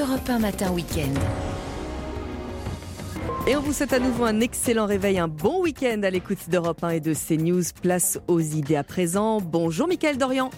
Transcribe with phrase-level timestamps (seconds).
[0.00, 1.12] Europe 1 Matin Week-end.
[3.46, 6.82] Et on vous souhaite à nouveau un excellent réveil, un bon week-end à l'écoute d'Europe
[6.82, 7.64] 1 et de CNews.
[7.82, 9.42] Place aux idées à présent.
[9.42, 10.50] Bonjour Mickaël Dorian.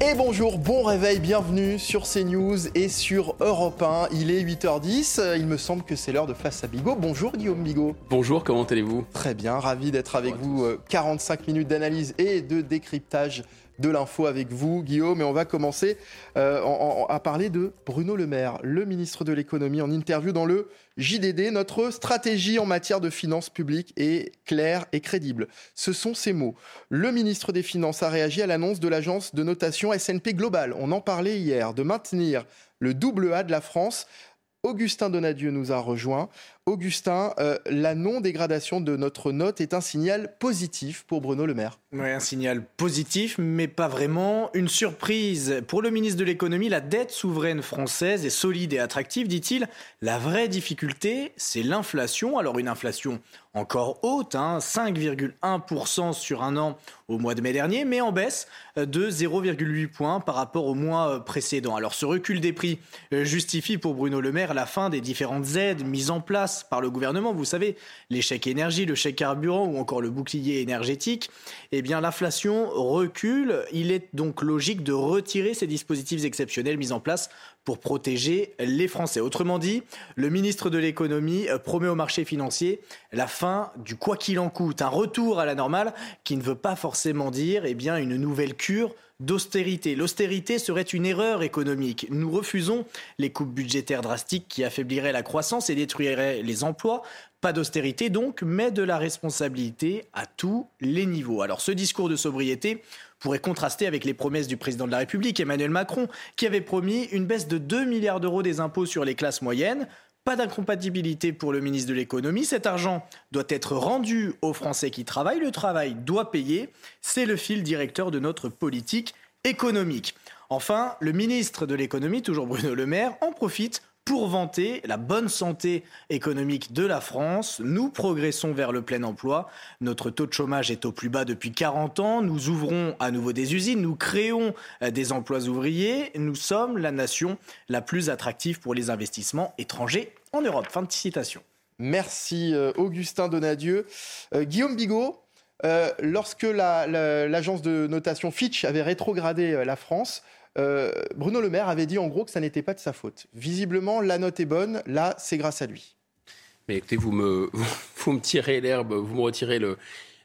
[0.00, 4.08] Et bonjour, bon réveil, bienvenue sur CNews et sur Europe 1.
[4.12, 6.96] Il est 8h10, il me semble que c'est l'heure de Face à Bigot.
[6.98, 7.94] Bonjour Guillaume Bigot.
[8.10, 9.04] Bonjour, comment allez-vous?
[9.12, 10.66] Très bien, ravi d'être avec vous.
[10.88, 13.44] 45 minutes d'analyse et de décryptage
[13.78, 15.20] de l'info avec vous, Guillaume.
[15.20, 15.96] Et on va commencer
[16.36, 16.62] euh,
[17.08, 21.50] à parler de Bruno Le Maire, le ministre de l'économie, en interview dans le JDD.
[21.52, 25.48] Notre stratégie en matière de finances publiques est claire et crédible.
[25.74, 26.54] Ce sont ces mots.
[26.88, 30.74] Le ministre des Finances a réagi à l'annonce de l'agence de notation S&P Global.
[30.78, 32.44] On en parlait hier, de maintenir
[32.78, 34.06] le double A de la France
[34.64, 36.30] Augustin Donadieu nous a rejoint.
[36.66, 41.78] Augustin, euh, la non-dégradation de notre note est un signal positif pour Bruno Le Maire.
[41.92, 44.48] Oui, un signal positif, mais pas vraiment.
[44.54, 45.62] Une surprise.
[45.68, 49.68] Pour le ministre de l'économie, la dette souveraine française est solide et attractive, dit-il.
[50.00, 52.38] La vraie difficulté, c'est l'inflation.
[52.38, 53.20] Alors une inflation
[53.52, 58.48] encore haute, 5,1% hein, sur un an au mois de mai dernier, mais en baisse
[58.76, 61.76] de 0,8 points par rapport au mois précédent.
[61.76, 62.80] Alors ce recul des prix
[63.12, 66.80] euh, justifie pour Bruno Le Maire la fin des différentes aides mises en place par
[66.80, 67.32] le gouvernement.
[67.32, 67.76] Vous savez,
[68.20, 71.30] chèques énergie, le chèque carburant ou encore le bouclier énergétique.
[71.72, 73.64] Eh bien l'inflation recule.
[73.72, 77.30] Il est donc logique de retirer ces dispositifs exceptionnels mis en place
[77.64, 79.20] pour protéger les Français.
[79.20, 79.82] Autrement dit,
[80.16, 82.80] le ministre de l'économie euh, promet au marché financier
[83.12, 86.54] la fin du quoi qu'il en coûte, un retour à la normale qui ne veut
[86.54, 89.94] pas forcément dire eh bien, une nouvelle cure d'austérité.
[89.94, 92.06] L'austérité serait une erreur économique.
[92.10, 92.84] Nous refusons
[93.18, 97.02] les coupes budgétaires drastiques qui affaibliraient la croissance et détruiraient les emplois.
[97.40, 101.42] Pas d'austérité donc, mais de la responsabilité à tous les niveaux.
[101.42, 102.82] Alors ce discours de sobriété
[103.20, 107.04] pourrait contraster avec les promesses du président de la République, Emmanuel Macron, qui avait promis
[107.04, 109.88] une baisse de 2 milliards d'euros des impôts sur les classes moyennes.
[110.24, 112.46] Pas d'incompatibilité pour le ministre de l'économie.
[112.46, 115.40] Cet argent doit être rendu aux Français qui travaillent.
[115.40, 116.70] Le travail doit payer.
[117.02, 119.14] C'est le fil directeur de notre politique
[119.44, 120.14] économique.
[120.48, 125.28] Enfin, le ministre de l'économie, toujours Bruno Le Maire, en profite pour vanter la bonne
[125.28, 127.60] santé économique de la France.
[127.64, 129.48] Nous progressons vers le plein emploi.
[129.80, 132.22] Notre taux de chômage est au plus bas depuis 40 ans.
[132.22, 133.80] Nous ouvrons à nouveau des usines.
[133.80, 136.12] Nous créons euh, des emplois ouvriers.
[136.16, 137.38] Nous sommes la nation
[137.68, 140.66] la plus attractive pour les investissements étrangers en Europe.
[140.68, 141.42] Fin de citation.
[141.78, 143.86] Merci euh, Augustin Donadieu.
[144.34, 145.20] Euh, Guillaume Bigot,
[146.02, 150.22] lorsque l'agence de notation Fitch avait rétrogradé la France,
[150.58, 153.26] euh, Bruno Le Maire avait dit en gros que ça n'était pas de sa faute.
[153.34, 154.82] Visiblement, la note est bonne.
[154.86, 155.96] Là, c'est grâce à lui.
[156.68, 157.50] Mais écoutez, vous me,
[157.96, 159.76] vous me tirez l'herbe, vous me retirez le,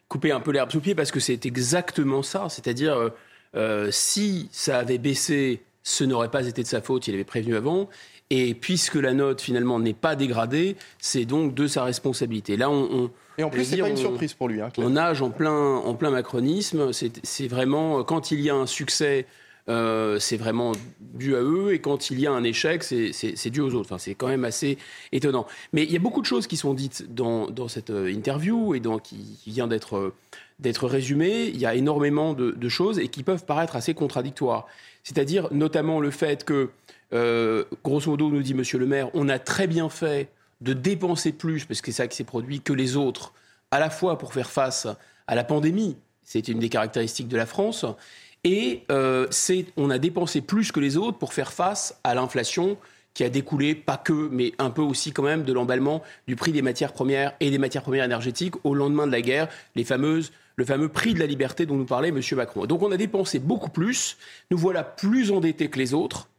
[0.08, 2.48] coupez un peu l'herbe sous pied parce que c'est exactement ça.
[2.50, 3.10] C'est-à-dire, euh,
[3.56, 7.08] euh, si ça avait baissé, ce n'aurait pas été de sa faute.
[7.08, 7.90] Il avait prévenu avant.
[8.32, 12.58] Et puisque la note finalement n'est pas dégradée, c'est donc de sa responsabilité.
[12.58, 13.10] Là, on,
[13.40, 14.62] et en plus, c'est pas une surprise pour lui.
[14.62, 16.92] Hein, on nage en plein, en plein macronisme.
[16.92, 19.26] C'est vraiment quand il y a un succès
[19.70, 21.74] euh, c'est vraiment dû à eux.
[21.74, 23.88] Et quand il y a un échec, c'est dû aux autres.
[23.88, 24.78] Enfin, c'est quand même assez
[25.12, 25.46] étonnant.
[25.74, 28.80] Mais il y a beaucoup de choses qui sont dites dans, cette euh, interview et
[28.80, 30.14] dans, qui, vient d'être
[30.60, 31.46] d'être résumée.
[31.46, 34.68] Il y a énormément de, choses et qui peuvent paraître assez contradictoires.
[35.04, 36.70] C'est-à-dire notamment le fait que,
[37.14, 40.30] euh, grosso modo, nous dit Monsieur le maire, on a très bien fait
[40.62, 43.34] de dépenser plus, parce que c'est ça qui s'est produit, que les autres,
[43.72, 44.88] à la fois pour faire face
[45.28, 47.86] à la pandémie, c'est une des caractéristiques de la France,
[48.44, 49.28] et euh,
[49.78, 52.78] on a dépensé plus que les autres pour faire face à l'inflation
[53.14, 56.52] qui a découlé, pas que, mais un peu aussi quand même, de l'emballement du prix
[56.52, 60.32] des matières premières et des matières premières énergétiques au lendemain de la guerre, les fameuses,
[60.56, 62.22] le fameux prix de la liberté dont nous parlait M.
[62.34, 62.66] Macron.
[62.66, 64.18] Donc on a dépensé beaucoup plus,
[64.52, 66.30] nous voilà plus endettés que les autres,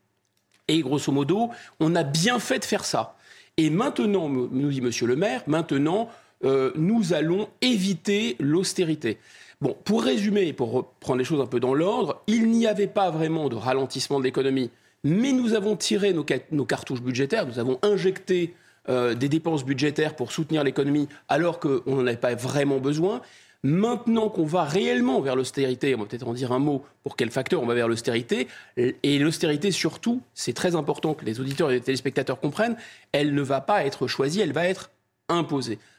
[0.68, 1.50] et grosso modo,
[1.80, 3.16] on a bien fait de faire ça.
[3.56, 4.90] Et maintenant, nous dit M.
[5.06, 6.08] le maire, maintenant,
[6.44, 9.18] euh, nous allons éviter l'austérité.
[9.60, 13.10] Bon, pour résumer, pour reprendre les choses un peu dans l'ordre, il n'y avait pas
[13.10, 14.70] vraiment de ralentissement de l'économie,
[15.04, 18.54] mais nous avons tiré nos, cartouches budgétaires, nous avons injecté
[18.88, 23.20] euh, des dépenses budgétaires pour soutenir l'économie alors qu'on n'en avait pas vraiment besoin.
[23.62, 27.30] Maintenant qu'on va réellement vers l'austérité, on va peut-être en dire un mot pour quel
[27.30, 28.48] facteur on va vers l'austérité.
[28.78, 32.76] Et l'austérité, surtout, c'est très important que les auditeurs et les téléspectateurs comprennent,
[33.12, 34.90] elle ne va pas être choisie, elle va être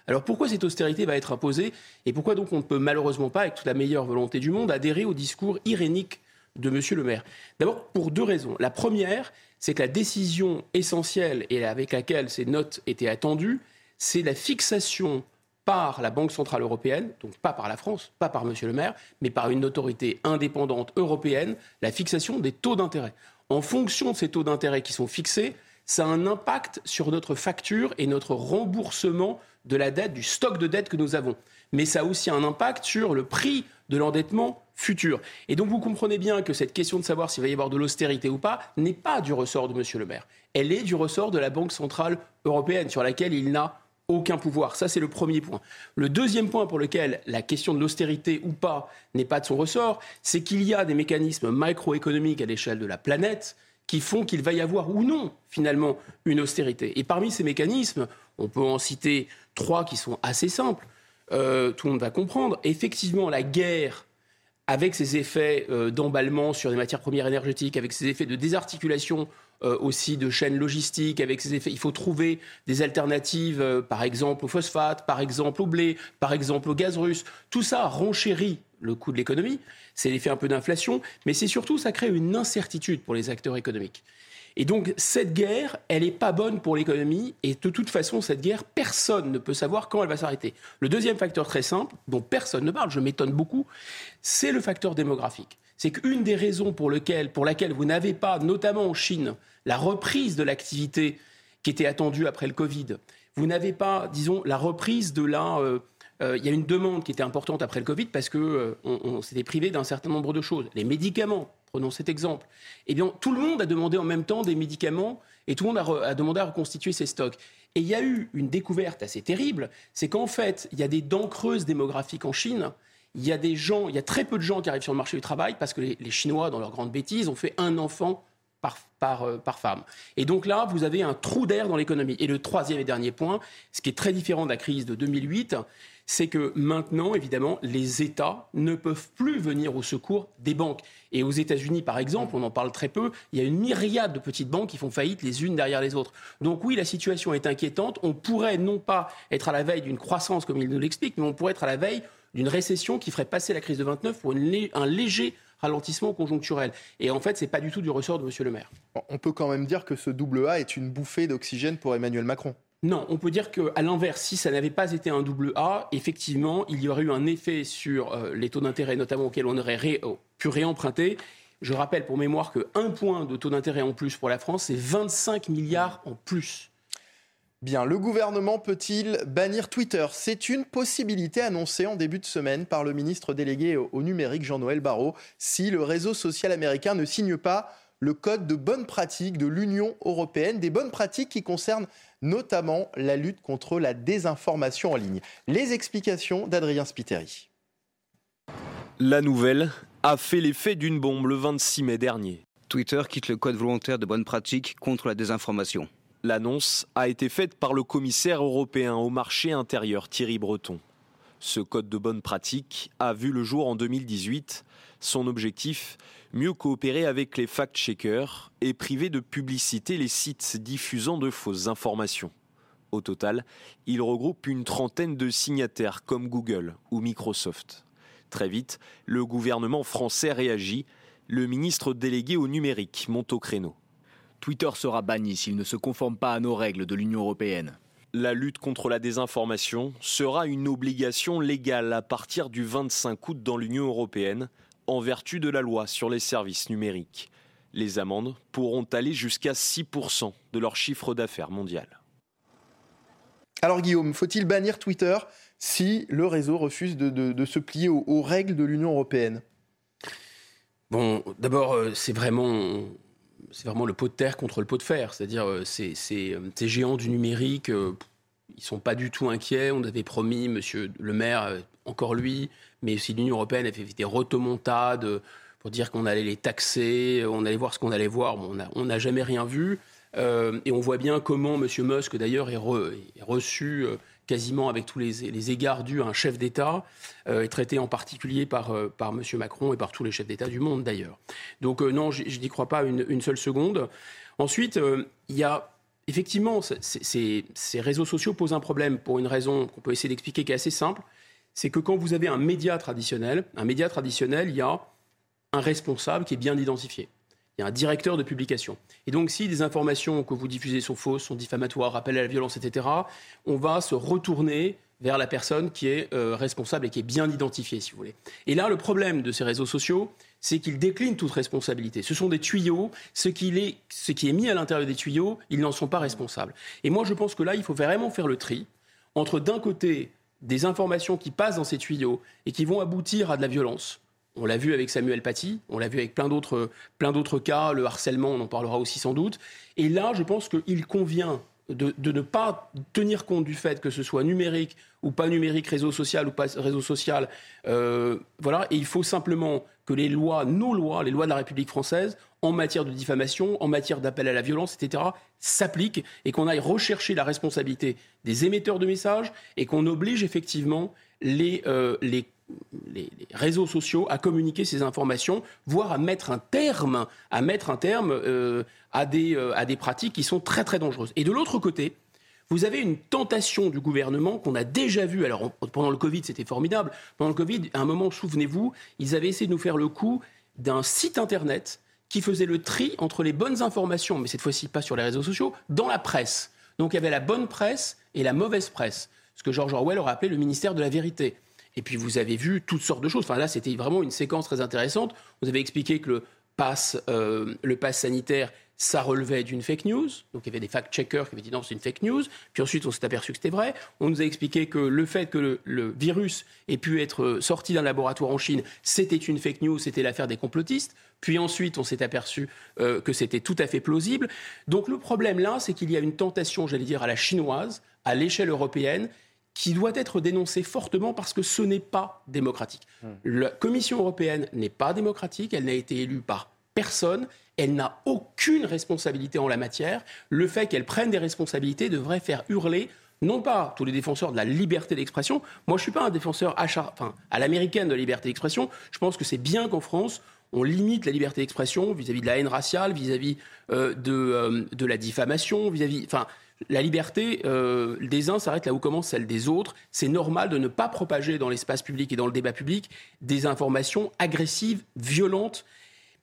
[0.07, 1.74] Alors pourquoi cette austérité va être imposée
[2.06, 4.72] et pourquoi donc on ne peut malheureusement pas, avec toute la meilleure volonté du monde,
[4.72, 6.19] adhérer au discours irénique
[6.57, 6.81] de M.
[6.92, 7.24] le maire?
[7.60, 8.56] D'abord pour deux raisons.
[8.60, 13.60] La première, c'est que la décision essentielle et avec laquelle ces notes étaient attendues,
[13.98, 15.24] c'est la fixation
[15.63, 18.54] par la Banque Centrale Européenne, donc pas par la France, pas par M.
[18.63, 23.13] le maire, mais par une autorité indépendante européenne, la fixation des taux d'intérêt.
[23.50, 25.56] En fonction de ces taux d'intérêt qui sont fixés,
[25.86, 30.57] ça a un impact sur notre facture et notre remboursement de la dette, du stock
[30.57, 31.36] de dette que nous avons.
[31.72, 35.22] Mais ça a aussi un impact sur le prix de l'endettement futur.
[35.48, 37.78] Et donc vous comprenez bien que cette question de savoir s'il va y avoir de
[37.78, 39.86] l'austérité ou pas n'est pas du ressort de M.
[40.00, 40.28] le maire.
[40.54, 44.75] Elle est du ressort de la Banque Centrale Européenne, sur laquelle il n'a aucun pouvoir.
[44.75, 45.62] Ça, c'est le premier point.
[45.95, 49.56] Le deuxième point pour lequel la question de l'austérité ou pas n'est pas de son
[49.56, 53.56] ressort, c'est qu'il y a des mécanismes macroéconomiques à l'échelle de la planète
[53.88, 56.98] qui font qu'il va y avoir ou non, finalement, une austérité.
[57.00, 58.07] Et parmi ces mécanismes,
[58.38, 60.88] on peut en citer trois qui sont assez simples.
[61.31, 62.60] Euh, tout le monde va comprendre.
[62.63, 64.06] Effectivement, la guerre
[64.68, 69.28] avec ses effets euh, d'emballement sur les matières premières énergétiques, avec ses effets de désarticulation
[69.63, 71.72] euh, aussi de chaînes logistiques, avec ses effets.
[71.72, 76.69] Il faut trouver des alternatives, par exemple au phosphate, par exemple au blé, par exemple
[76.69, 77.25] au gaz russe.
[77.50, 79.60] Tout ça renchérit le coût de l'économie.
[79.95, 83.56] C'est l'effet un peu d'inflation, mais c'est surtout, ça crée une incertitude pour les acteurs
[83.57, 84.04] économiques.
[84.57, 87.36] Et donc cette guerre, elle n'est pas bonne pour l'économie.
[87.44, 90.54] Et de toute façon, cette guerre, personne ne peut savoir quand elle va s'arrêter.
[90.80, 93.66] Le deuxième facteur très simple, dont personne ne parle, je m'étonne beaucoup,
[94.22, 95.57] c'est le facteur démographique.
[95.78, 99.36] C'est qu'une des raisons pour, lequel, pour laquelle vous n'avez pas, notamment en Chine,
[99.66, 101.18] la reprise de l'activité
[101.63, 102.98] qui était attendue après le Covid,
[103.36, 105.60] vous n'avez pas, disons, la reprise de la...
[105.60, 105.80] Euh,
[106.21, 109.21] euh, il y a une demande qui était importante après le Covid parce qu'on euh,
[109.21, 110.65] s'était privé d'un certain nombre de choses.
[110.75, 112.47] Les médicaments, Prenons cet exemple.
[112.88, 115.73] Eh bien, tout le monde a demandé en même temps des médicaments et tout le
[115.73, 117.35] monde a, demandé à reconstituer ses stocks.
[117.75, 120.89] Et il y a eu une découverte assez terrible, c'est qu'en fait, il y a
[120.89, 122.71] des dents creuses démographiques en Chine.
[123.15, 124.91] Il y a des gens, il y a très peu de gens qui arrivent sur
[124.91, 127.77] le marché du travail parce que les, Chinois, dans leur grande bêtise, ont fait un
[127.77, 128.25] enfant
[128.59, 129.83] par, par, euh, par, femme.
[130.18, 132.18] Et donc là, vous avez un trou d'air dans l'économie.
[132.19, 133.39] Et le troisième et dernier point,
[133.71, 135.56] ce qui est très différent de la crise de 2008,
[136.06, 140.81] c'est que maintenant, évidemment, les États ne peuvent plus venir au secours des banques.
[141.12, 144.13] Et aux États-Unis, par exemple, on en parle très peu, il y a une myriade
[144.13, 146.13] de petites banques qui font faillite les unes derrière les autres.
[146.42, 148.00] Donc oui, la situation est inquiétante.
[148.03, 151.24] On pourrait non pas être à la veille d'une croissance, comme il nous l'explique, mais
[151.24, 154.21] on pourrait être à la veille d'une récession qui ferait passer la crise de 29
[154.21, 156.71] pour un léger ralentissement conjoncturel.
[157.00, 158.31] Et en fait, ce n'est pas du tout du ressort de M.
[158.39, 158.71] le maire.
[159.09, 162.24] On peut quand même dire que ce double A est une bouffée d'oxygène pour Emmanuel
[162.24, 162.56] Macron.
[162.83, 166.66] Non, on peut dire qu'à l'inverse, si ça n'avait pas été un double A, effectivement,
[166.68, 170.00] il y aurait eu un effet sur euh, les taux d'intérêt, notamment auxquels on aurait
[170.04, 171.18] euh, pu réemprunter.
[171.62, 174.63] Je rappelle pour mémoire que un point de taux d'intérêt en plus pour la France,
[174.63, 176.72] c'est 25 milliards en plus.
[177.62, 180.07] Bien, le gouvernement peut-il bannir Twitter?
[180.12, 184.80] C'est une possibilité annoncée en début de semaine par le ministre délégué au numérique Jean-Noël
[184.80, 189.45] Barrot si le réseau social américain ne signe pas le code de bonnes pratiques de
[189.45, 191.86] l'Union européenne, des bonnes pratiques qui concernent
[192.24, 195.21] notamment la lutte contre la désinformation en ligne.
[195.48, 197.50] Les explications d'Adrien Spiteri.
[199.00, 199.71] La nouvelle
[200.01, 202.42] a fait l'effet d'une bombe le 26 mai dernier.
[202.69, 205.88] Twitter quitte le code volontaire de bonnes pratiques contre la désinformation.
[206.24, 210.80] L'annonce a été faite par le commissaire européen au marché intérieur Thierry Breton.
[211.39, 214.63] Ce code de bonnes pratiques a vu le jour en 2018.
[215.00, 215.97] Son objectif
[216.33, 222.31] mieux coopérer avec les fact-checkers et priver de publicité les sites diffusant de fausses informations.
[222.92, 223.45] Au total,
[223.86, 227.86] il regroupe une trentaine de signataires comme Google ou Microsoft.
[228.30, 230.86] Très vite, le gouvernement français réagit.
[231.28, 233.75] Le ministre délégué au numérique monte au créneau.
[234.42, 237.78] Twitter sera banni s'il ne se conforme pas à nos règles de l'Union européenne.
[238.14, 243.56] La lutte contre la désinformation sera une obligation légale à partir du 25 août dans
[243.56, 244.50] l'Union européenne,
[244.88, 247.31] en vertu de la loi sur les services numériques.
[247.73, 252.02] Les amendes pourront aller jusqu'à 6% de leur chiffre d'affaires mondial.
[253.61, 255.18] Alors Guillaume, faut-il bannir Twitter
[255.59, 259.42] si le réseau refuse de, se plier aux, règles de l'Union européenne?
[260.90, 262.83] Bon, d'abord, euh, c'est vraiment,
[263.52, 265.14] c'est vraiment le pot de terre contre le pot de fer.
[265.14, 269.71] C'est-à-dire, euh, ces, euh, ces, géants du numérique, ils ne sont pas du tout inquiets.
[269.71, 272.50] On avait promis, monsieur le maire, encore lui,
[272.81, 275.21] mais aussi l'Union européenne a fait des rotomontades
[275.59, 278.38] pour dire qu'on allait les taxer, on allait voir ce qu'on allait voir.
[278.76, 279.80] on n'a jamais rien vu.
[280.18, 281.68] Euh, et on voit bien comment M.
[281.80, 282.57] Musk, d'ailleurs, est,
[283.21, 283.95] reçu euh,
[284.28, 286.85] quasiment avec tous les, égards dus à un chef d'État,
[287.28, 289.21] euh, est traité en particulier par, M.
[289.33, 291.18] Macron et par tous les chefs d'État du monde, d'ailleurs.
[291.61, 293.90] Donc non, je, n'y crois pas une, seule seconde.
[294.38, 294.80] Ensuite,
[295.30, 295.69] il y a
[296.07, 297.45] effectivement, ces
[297.76, 300.71] réseaux sociaux posent un problème pour une raison qu'on peut essayer d'expliquer qui est assez
[300.71, 301.02] simple
[301.53, 304.79] c'est que quand vous avez un média traditionnel, un média traditionnel, il y a
[305.53, 307.09] un responsable qui est bien identifié.
[307.57, 308.77] Il y a un directeur de publication.
[309.07, 312.27] Et donc, si des informations que vous diffusez sont fausses, sont diffamatoires, rappellent à la
[312.27, 312.87] violence, etc.,
[313.45, 317.29] on va se retourner vers la personne qui est euh, responsable et qui est bien
[317.29, 318.15] identifiée, si vous voulez.
[318.45, 322.03] Et là, le problème de ces réseaux sociaux, c'est qu'ils déclinent toute responsabilité.
[322.03, 322.91] Ce sont des tuyaux.
[323.13, 325.99] Ce qui est, ce qui est mis à l'intérieur des tuyaux, ils n'en sont pas
[325.99, 326.53] responsables.
[326.83, 328.67] Et moi, je pense que là, il faut vraiment faire le tri
[329.15, 330.11] entre, d'un côté,
[330.42, 334.02] des informations qui passent dans ces tuyaux et qui vont aboutir à de la violence.
[334.36, 337.74] On l'a vu avec Samuel Paty, on l'a vu avec plein d'autres, plein d'autres cas,
[337.74, 339.40] le harcèlement, on en parlera aussi sans doute.
[339.76, 344.04] Et là, je pense qu'il convient de, ne pas tenir compte du fait que ce
[344.04, 347.30] soit numérique ou pas numérique, réseau social ou pas réseau social.
[347.68, 351.38] Euh, voilà, et il faut simplement que les lois, nos lois, les lois de la
[351.38, 355.04] République française, en matière de diffamation, en matière d'appel à la violence, etc.,
[355.40, 360.94] s'appliquent et qu'on aille rechercher la responsabilité des émetteurs de messages et qu'on oblige effectivement
[361.21, 362.26] les, euh, les
[362.94, 367.78] les, réseaux sociaux à communiquer ces informations, voire à mettre un terme, à mettre un
[367.78, 371.14] terme euh, à, des, euh, à des pratiques qui sont très très dangereuses.
[371.16, 371.94] Et de l'autre côté,
[372.50, 375.24] vous avez une tentation du gouvernement qu'on a déjà vue.
[375.24, 376.92] Alors pendant le Covid, c'était formidable.
[377.18, 380.21] Pendant le Covid, à un moment, souvenez-vous, ils avaient essayé de nous faire le coup
[380.57, 381.80] d'un site internet
[382.11, 385.23] qui faisait le tri entre les bonnes informations, mais cette fois-ci pas sur les réseaux
[385.23, 386.51] sociaux, dans la presse.
[386.77, 389.97] Donc il y avait la bonne presse et la mauvaise presse, ce que George Orwell
[389.97, 391.37] aurait appelé le ministère de la vérité.
[391.77, 393.23] Et puis vous avez vu toutes sortes de choses.
[393.23, 395.15] Enfin là, c'était vraiment une séquence très intéressante.
[395.41, 396.23] Vous avez expliqué que le
[396.57, 398.51] pass, euh, le pass sanitaire,
[398.81, 400.09] ça relevait d'une fake news.
[400.33, 402.23] Donc il y avait des fact-checkers qui avaient dit non, c'est une fake news.
[402.52, 403.76] Puis ensuite, on s'est aperçu que c'était vrai.
[404.00, 407.83] On nous a expliqué que le fait que le, virus ait pu être sorti d'un
[407.83, 410.95] laboratoire en Chine, c'était une fake news, c'était l'affaire des complotistes.
[411.19, 414.30] Puis ensuite, on s'est aperçu euh, que c'était tout à fait plausible.
[414.68, 417.83] Donc le problème là, c'est qu'il y a une tentation, j'allais dire, à la chinoise,
[418.04, 419.09] à l'échelle européenne,
[419.54, 422.88] qui doit être dénoncé fortement parce que ce n'est pas démocratique.
[423.04, 423.14] Hmm.
[423.26, 428.66] La Commission européenne n'est pas démocratique, elle n'a été élue par personne, elle n'a aucune
[428.66, 430.04] responsabilité en la matière.
[430.30, 432.90] Le fait qu'elle prenne des responsabilités devrait faire hurler
[433.21, 435.42] non pas tous les défenseurs de la liberté d'expression.
[435.68, 438.69] Moi, je ne suis pas un défenseur à l'américaine de la liberté d'expression.
[438.92, 440.21] Je pense que c'est bien qu'en France,
[440.54, 443.37] on limite la liberté d'expression vis-à-vis de la haine raciale, vis-à-vis
[443.71, 446.04] euh, de, euh, de, la diffamation, vis-à-vis.
[446.06, 446.25] Enfin,
[446.69, 449.75] la liberté euh, des uns s'arrête là où commence celle des autres.
[449.92, 452.90] C'est normal de ne pas propager dans l'espace public et dans le débat public
[453.21, 455.66] des informations agressives, violentes,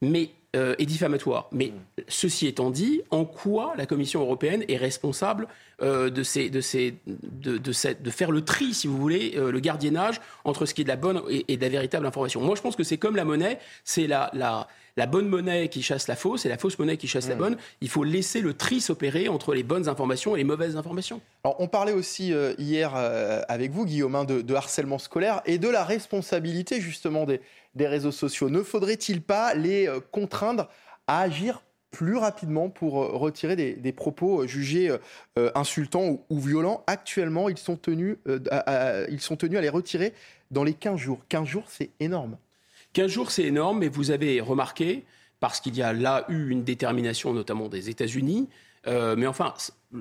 [0.01, 1.49] mais euh, et diffamatoires.
[1.53, 2.03] Mais mm.
[2.09, 5.47] ceci étant dit, en quoi la Commission européenne est responsable
[5.83, 10.21] euh, de, ces, de, ces, de, de, faire le tri, si vous voulez, le gardiennage
[10.45, 12.41] entre ce qui est de la bonne et, et de la véritable information?
[12.41, 15.81] Moi, je pense que c'est comme la monnaie, c'est la, la la bonne monnaie qui
[15.81, 17.57] chasse la fausse et la fausse monnaie qui chasse la bonne.
[17.81, 21.21] Il faut laisser le tri s'opérer entre les bonnes informations et les mauvaises informations.
[21.45, 25.59] Alors, on parlait aussi euh, hier euh, avec vous, Guillaume, hein, de, harcèlement scolaire et
[25.59, 27.41] de la responsabilité justement des,
[27.77, 28.51] réseaux sociaux.
[28.51, 30.69] Ne faudrait-il pas les euh, contraindre
[31.07, 34.95] à agir plus rapidement pour retirer des, propos jugés
[35.55, 36.85] insultants ou, violents?
[36.87, 38.19] Actuellement, ils sont, tenus,
[39.09, 40.13] ils sont tenus à les retirer
[40.51, 41.21] dans les 15 jours.
[41.31, 42.37] 15 jours, c'est énorme.
[42.93, 45.07] 15 jours, c'est énorme, mais vous avez remarqué,
[45.41, 48.51] parce qu'il y a là eu une détermination notamment des États-Unis,
[48.87, 49.55] euh, mais enfin,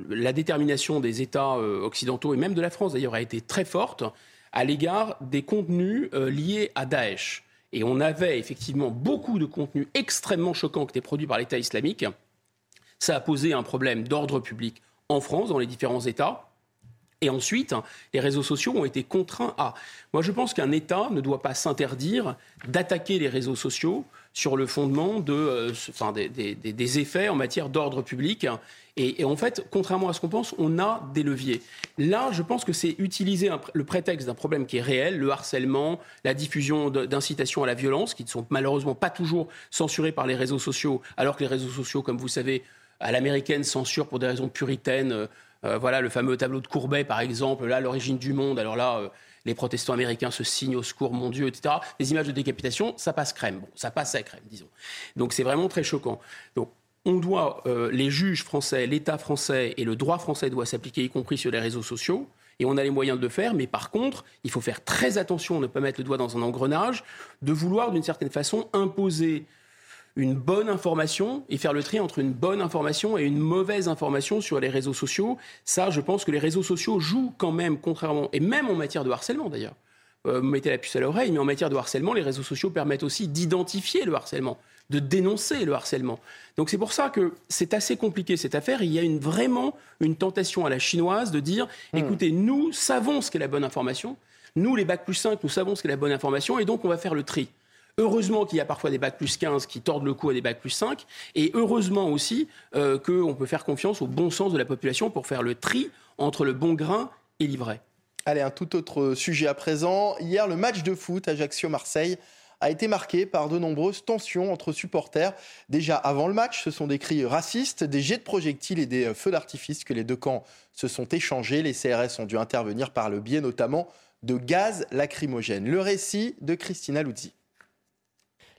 [0.10, 3.66] la détermination des États euh, occidentaux et même de la France d'ailleurs a été très
[3.66, 4.04] forte
[4.52, 7.44] à l'égard des contenus euh, liés à Daesh.
[7.74, 12.06] Et on avait effectivement beaucoup de contenus extrêmement choquants qui étaient produits par l'État islamique.
[13.00, 16.47] Ça a posé un problème d'ordre public en France, dans les différents États.
[17.22, 17.74] Et ensuite,
[18.14, 19.74] les réseaux sociaux ont été contraints à.
[20.14, 22.36] Moi, je pense qu'un État ne doit pas s'interdire
[22.68, 28.04] d'attaquer les réseaux sociaux sur le fondement de, euh, enfin, des, effets en matière d'ordre
[28.04, 28.46] public.
[28.98, 31.64] Et, en fait, contrairement à ce qu'on pense, on a des leviers.
[31.98, 36.00] Là, je pense que c'est utiliser le prétexte d'un problème qui est réel, le harcèlement,
[36.24, 40.36] la diffusion d'incitations à la violence, qui ne sont malheureusement pas toujours censurées par les
[40.36, 42.64] réseaux sociaux, alors que les réseaux sociaux, comme vous savez,
[43.00, 45.28] à l'américaine, censurent pour des raisons puritaines
[45.68, 48.60] euh, voilà le fameux tableau de Courbet, par exemple, là, l'origine du monde.
[48.60, 49.10] Alors là, euh,
[49.46, 51.76] les protestants américains se signent au secours, mon Dieu, etc.
[52.00, 53.60] Des images de décapitation, ça passe crème.
[53.60, 54.68] Bon, ça passe à crème, disons.
[55.16, 56.20] Donc c'est vraiment très choquant.
[56.56, 56.72] Donc
[57.06, 61.10] on doit, euh, les juges français, l'État français et le droit français doivent s'appliquer, y
[61.10, 62.28] compris sur les réseaux sociaux.
[62.60, 65.18] Et on a les moyens de le faire, mais par contre, il faut faire très
[65.20, 67.04] attention, ne pas mettre le doigt dans un engrenage,
[67.44, 69.46] de vouloir d'une certaine façon imposer
[70.18, 74.42] une bonne information et faire le tri entre une bonne information et une mauvaise information
[74.42, 75.38] sur les réseaux sociaux.
[75.64, 79.04] Ça, je pense que les réseaux sociaux jouent quand même, contrairement, et même en matière
[79.04, 79.76] de harcèlement d'ailleurs.
[80.26, 82.72] Euh, vous mettez la puce à l'oreille, mais en matière de harcèlement, les réseaux sociaux
[82.72, 84.58] permettent aussi d'identifier le harcèlement,
[84.90, 86.20] de dénoncer le harcèlement.
[86.58, 88.82] Donc c'est pour ça que c'est assez compliqué cette affaire.
[88.82, 91.98] Il y a une, vraiment une tentation à la chinoise de dire, hmm.
[91.98, 94.18] écoutez, nous savons ce qu'est la bonne information.
[94.56, 96.88] Nous, les bacs plus 5, nous savons ce qu'est la bonne information, et donc on
[96.88, 97.50] va faire le tri.
[98.00, 100.42] Heureusement qu'il y a parfois des bacs plus 15 qui tordent le cou à des
[100.42, 101.04] bacs plus 5.
[101.34, 105.26] Et heureusement aussi euh, qu'on peut faire confiance au bon sens de la population pour
[105.26, 105.90] faire le tri
[106.20, 107.82] entre le bon grain et l'ivraie.
[108.28, 110.16] Allez, un tout autre sujet à présent.
[110.20, 112.18] Hier, le match de foot Ajaccio-Marseille
[112.62, 115.34] a été marqué par de nombreuses tensions entre supporters.
[115.70, 119.12] Déjà avant le match, ce sont des cris racistes, des jets de projectiles et des
[119.16, 121.64] feux d'artifice que les deux camps se sont échangés.
[121.64, 123.88] Les CRS ont dû intervenir par le biais notamment
[124.22, 125.66] de gaz lacrymogène.
[125.66, 127.34] Le récit de Christina Luzzi.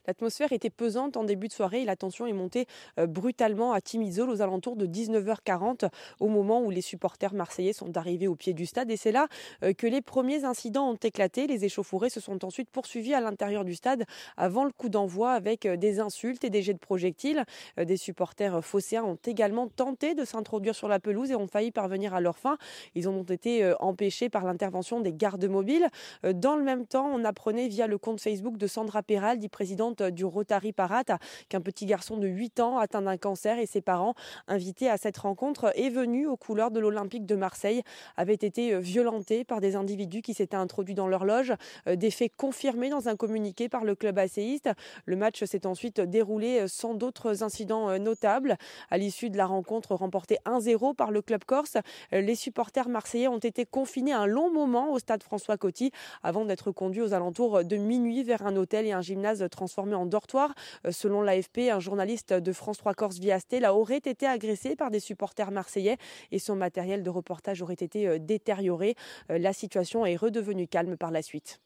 [0.09, 2.67] L'atmosphère était pesante en début de soirée et la tension est montée
[2.99, 7.95] euh, brutalement à Timizol aux alentours de 19h40 au moment où les supporters marseillais sont
[7.95, 8.91] arrivés au pied du stade.
[8.91, 9.29] Et c'est là
[9.62, 11.47] euh, que les premiers incidents ont éclaté.
[11.47, 14.05] Les échauffourées se sont ensuite poursuivis à l'intérieur du stade
[14.38, 17.45] avant le coup d'envoi avec euh, des insultes et des jets de projectiles.
[17.77, 22.15] Des supporters phocéens ont également tenté de s'introduire sur la pelouse et ont failli parvenir
[22.15, 22.57] à leur fin.
[22.95, 25.88] Ils ont été empêchés par l'intervention des gardes mobiles.
[26.23, 30.25] Dans le même temps, on apprenait via le compte Facebook de Sandra Peraldi, présidente du
[30.25, 34.14] Rotary Parade qu'un petit garçon de 8 ans atteint d'un cancer et ses parents,
[34.47, 37.83] invités à cette rencontre et venus aux couleurs de l'Olympique de Marseille,
[38.17, 41.52] avaient été euh, violentés par des individus qui s'étaient introduits dans leur loge.
[41.87, 44.71] Euh, des faits confirmés dans un communiqué par le club asséiste.
[45.05, 48.57] Le match s'est ensuite déroulé euh, sans d'autres incidents notables.
[48.90, 51.76] À l'issue de la rencontre remportée 1-0 par le club corse,
[52.12, 55.90] les supporters marseillais ont été confinés un long moment au stade François Coty
[56.23, 60.07] avant d'être conduits aux alentours de minuit vers un hôtel et un gymnase transformé en
[60.07, 60.54] dortoir.
[60.87, 65.00] Euh, selon l'AFP, un journaliste de France 3 Corse Viasté aurait été agressé par des
[65.00, 65.97] supporters marseillais
[66.33, 68.95] et son matériel de reportage aurait été euh, détérioré.
[69.30, 71.61] Euh, la situation est redevenue calme par la suite.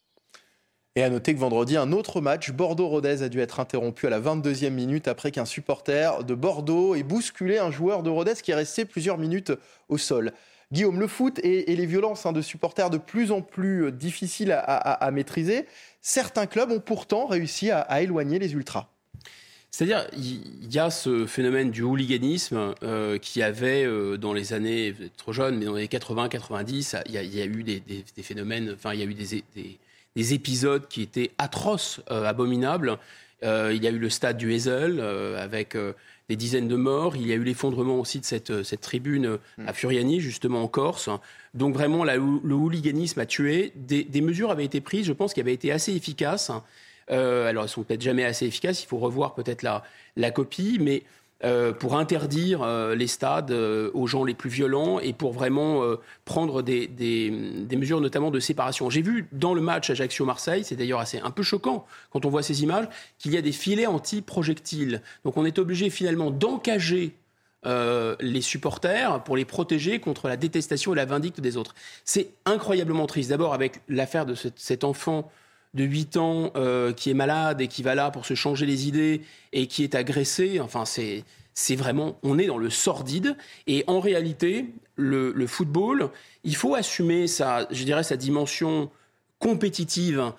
[0.95, 4.21] Et à noter que vendredi, un autre match, Bordeaux-Rodez, a dû être interrompu à la
[4.21, 8.55] 22e minute après qu'un supporter de Bordeaux ait bousculé un joueur de Rodez qui est
[8.55, 9.53] resté plusieurs minutes
[9.89, 10.33] au sol.
[10.73, 15.11] Guillaume, le foot et, les violences hein, de supporters de plus en plus difficiles à
[15.11, 15.67] maîtriser.
[16.03, 18.89] Certains clubs ont pourtant réussi à, éloigner les ultras.
[19.71, 24.91] C'est-à-dire, il y a ce phénomène du hooliganisme euh, qui avait euh, dans les années,
[24.91, 27.83] vous êtes trop jeune, mais dans les 80-90, il, y, a eu des,
[28.23, 32.99] phénomènes, enfin, il y a eu des, épisodes qui étaient atroces, euh, abominables.
[33.43, 35.75] il y a eu le stade du Hazel avec
[36.33, 37.15] des dizaines de morts.
[37.15, 39.75] Il y a eu l'effondrement aussi de cette, cette tribune à hmm.
[39.75, 41.11] Furiani, justement en Corse.
[41.53, 43.73] Donc vraiment, le hooliganisme a tué.
[43.77, 46.51] Des, mesures avaient été prises, je pense, qui avaient été assez efficaces.
[47.11, 48.83] Euh, alors, elles sont peut-être jamais assez efficaces.
[48.83, 49.85] Il faut revoir peut-être la,
[50.17, 51.03] la copie, mais
[51.45, 55.83] euh, pour interdire euh, les stades aux gens les plus violents et pour vraiment
[56.25, 58.91] prendre des, des, mesures notamment de séparation.
[58.91, 62.43] J'ai vu dans le match Ajaccio-Marseille, c'est d'ailleurs assez un peu choquant quand on voit
[62.43, 65.03] ces images, qu'il y a des filets anti-projectiles.
[65.25, 67.15] Donc on est obligé finalement d'encager
[67.65, 71.77] euh, les supporters pour les protéger contre la détestation et la vindicte des autres.
[72.05, 73.31] C'est incroyablement triste.
[73.31, 75.31] D'abord avec l'affaire de cet enfant
[75.75, 78.89] de 8 ans euh, qui est malade et qui va là pour se changer les
[78.89, 80.61] idées et qui est agressé.
[80.61, 83.37] Enfin, c'est c'est vraiment, on est dans le sordide.
[83.67, 86.11] Et en réalité, le, football,
[86.45, 88.91] il faut assumer sa, je dirais, sa dimension
[89.39, 90.33] compétitive.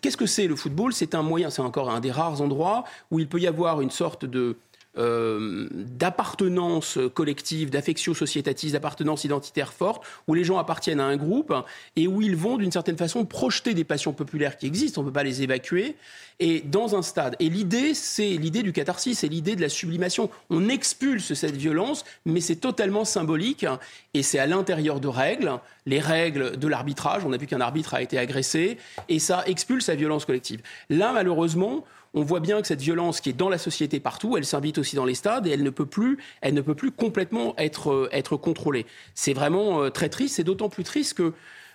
[0.00, 0.92] Qu'est-ce que c'est le football?
[0.92, 3.90] C'est un moyen, c'est encore un des rares endroits où il peut y avoir une
[3.90, 4.56] sorte de
[4.96, 11.52] euh, d'appartenance collective, d'affection sociétative, d'appartenance identitaire forte, où les gens appartiennent à un groupe
[11.96, 15.10] et où ils vont d'une certaine façon projeter des passions populaires qui existent, on ne
[15.10, 15.96] peut pas les évacuer,
[16.40, 17.36] et dans un stade.
[17.38, 20.30] Et l'idée, c'est l'idée du catharsis, c'est l'idée de la sublimation.
[20.50, 23.66] On expulse cette violence, mais c'est totalement symbolique,
[24.14, 25.52] et c'est à l'intérieur de règles,
[25.86, 28.78] les règles de l'arbitrage, on a vu qu'un arbitre a été agressé,
[29.08, 30.62] et ça expulse la violence collective.
[30.90, 34.44] Là, malheureusement, on voit bien que cette violence qui est dans la société partout, elle
[34.44, 37.54] s'invite aussi dans les stades et elle ne peut plus, elle ne peut plus complètement
[37.58, 38.86] être, euh, être contrôlée.
[39.14, 40.36] C'est vraiment euh, très triste.
[40.36, 41.32] C'est d'autant plus triste que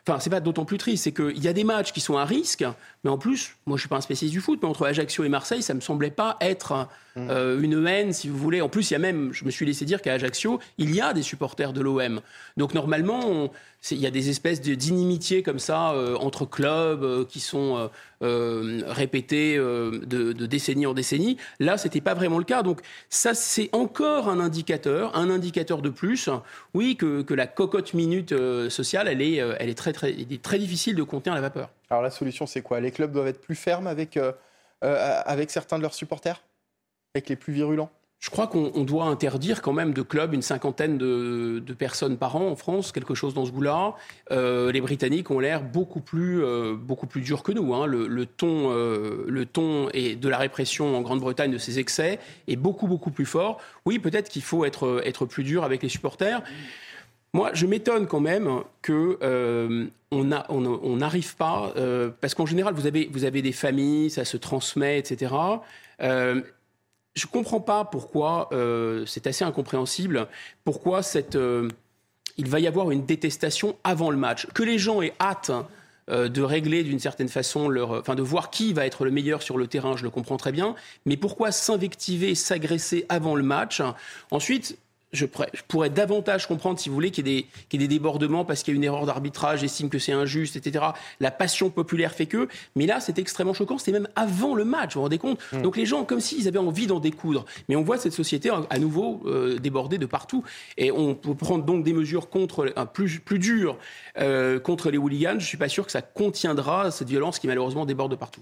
[0.07, 2.25] Enfin, c'est pas d'autant plus triste, c'est qu'il y a des matchs qui sont à
[2.25, 2.65] risque,
[3.03, 5.29] mais en plus, moi je suis pas un spécialiste du foot, mais entre Ajaccio et
[5.29, 7.29] Marseille, ça me semblait pas être mmh.
[7.29, 8.61] euh, une haine, si vous voulez.
[8.61, 11.01] En plus, il y a même, je me suis laissé dire qu'à Ajaccio, il y
[11.01, 12.21] a des supporters de l'OM.
[12.57, 13.51] Donc normalement,
[13.91, 17.89] il y a des espèces d'inimitiés comme ça euh, entre clubs euh, qui sont
[18.21, 21.37] euh, répétés de, décennie en décennie.
[21.59, 22.61] Là, c'était pas vraiment le cas.
[22.61, 26.29] Donc ça, c'est encore un indicateur, un indicateur de plus,
[26.73, 28.35] oui, que, que la cocotte minute
[28.69, 31.69] sociale, elle est, elle est très, très, est très difficile de contenir la vapeur.
[31.89, 32.79] Alors la solution, c'est quoi?
[32.79, 34.19] Les clubs doivent être plus fermes avec,
[34.81, 36.41] avec certains de leurs supporters?
[37.15, 40.97] Avec les plus virulents je crois qu'on doit interdire quand même de clubs une cinquantaine
[40.97, 43.95] de, personnes par an en France, quelque chose dans ce goût-là.
[44.31, 46.75] Euh, les Britanniques ont l'air beaucoup plus euh,
[47.09, 47.73] plus durs que nous.
[47.73, 47.87] Hein.
[47.87, 52.19] Le, ton euh, le ton et de la répression en Grande-Bretagne de ces excès
[52.49, 53.61] est beaucoup beaucoup plus fort.
[53.85, 56.43] Oui, peut-être qu'il faut être être plus dur avec les supporters.
[57.33, 59.17] Moi, je m'étonne quand même que
[60.11, 61.73] on n'arrive pas,
[62.19, 65.29] parce qu'en général, vous avez, vous avez des familles, ça se transmet, etc
[67.15, 70.27] je ne comprends pas pourquoi, euh, c'est assez incompréhensible,
[70.63, 71.01] pourquoi.
[71.35, 71.69] Euh,
[72.37, 74.47] il va y avoir une détestation avant le match.
[74.53, 75.51] Que les gens aient hâte
[76.09, 79.41] euh, de régler d'une certaine façon leur, enfin de voir qui va être le meilleur
[79.41, 80.75] sur le terrain, je le comprends très bien.
[81.05, 83.81] Mais pourquoi s'invectiver, s'agresser avant le match?
[84.31, 84.77] Ensuite,
[85.11, 85.25] je,
[85.67, 88.77] pourrais davantage comprendre, si vous voulez, qu'il y, ait des débordements parce qu'il y a
[88.77, 90.85] une erreur d'arbitrage, estime que c'est injuste, etc.
[91.19, 92.47] La passion populaire fait que.
[92.75, 93.77] Mais là, c'est extrêmement choquant.
[93.77, 95.61] C'était même avant le match, vous vous rendez compte mm.
[95.61, 97.45] Donc les gens, comme s'ils avaient envie d'en découdre.
[97.67, 100.43] Mais on voit cette société à nouveau euh, débordée de partout.
[100.77, 103.77] Et on peut prendre donc des mesures contre, plus, plus dures
[104.19, 105.31] euh, contre les hooligans.
[105.31, 108.41] Je ne suis pas sûr que ça contiendra cette violence qui malheureusement déborde de partout.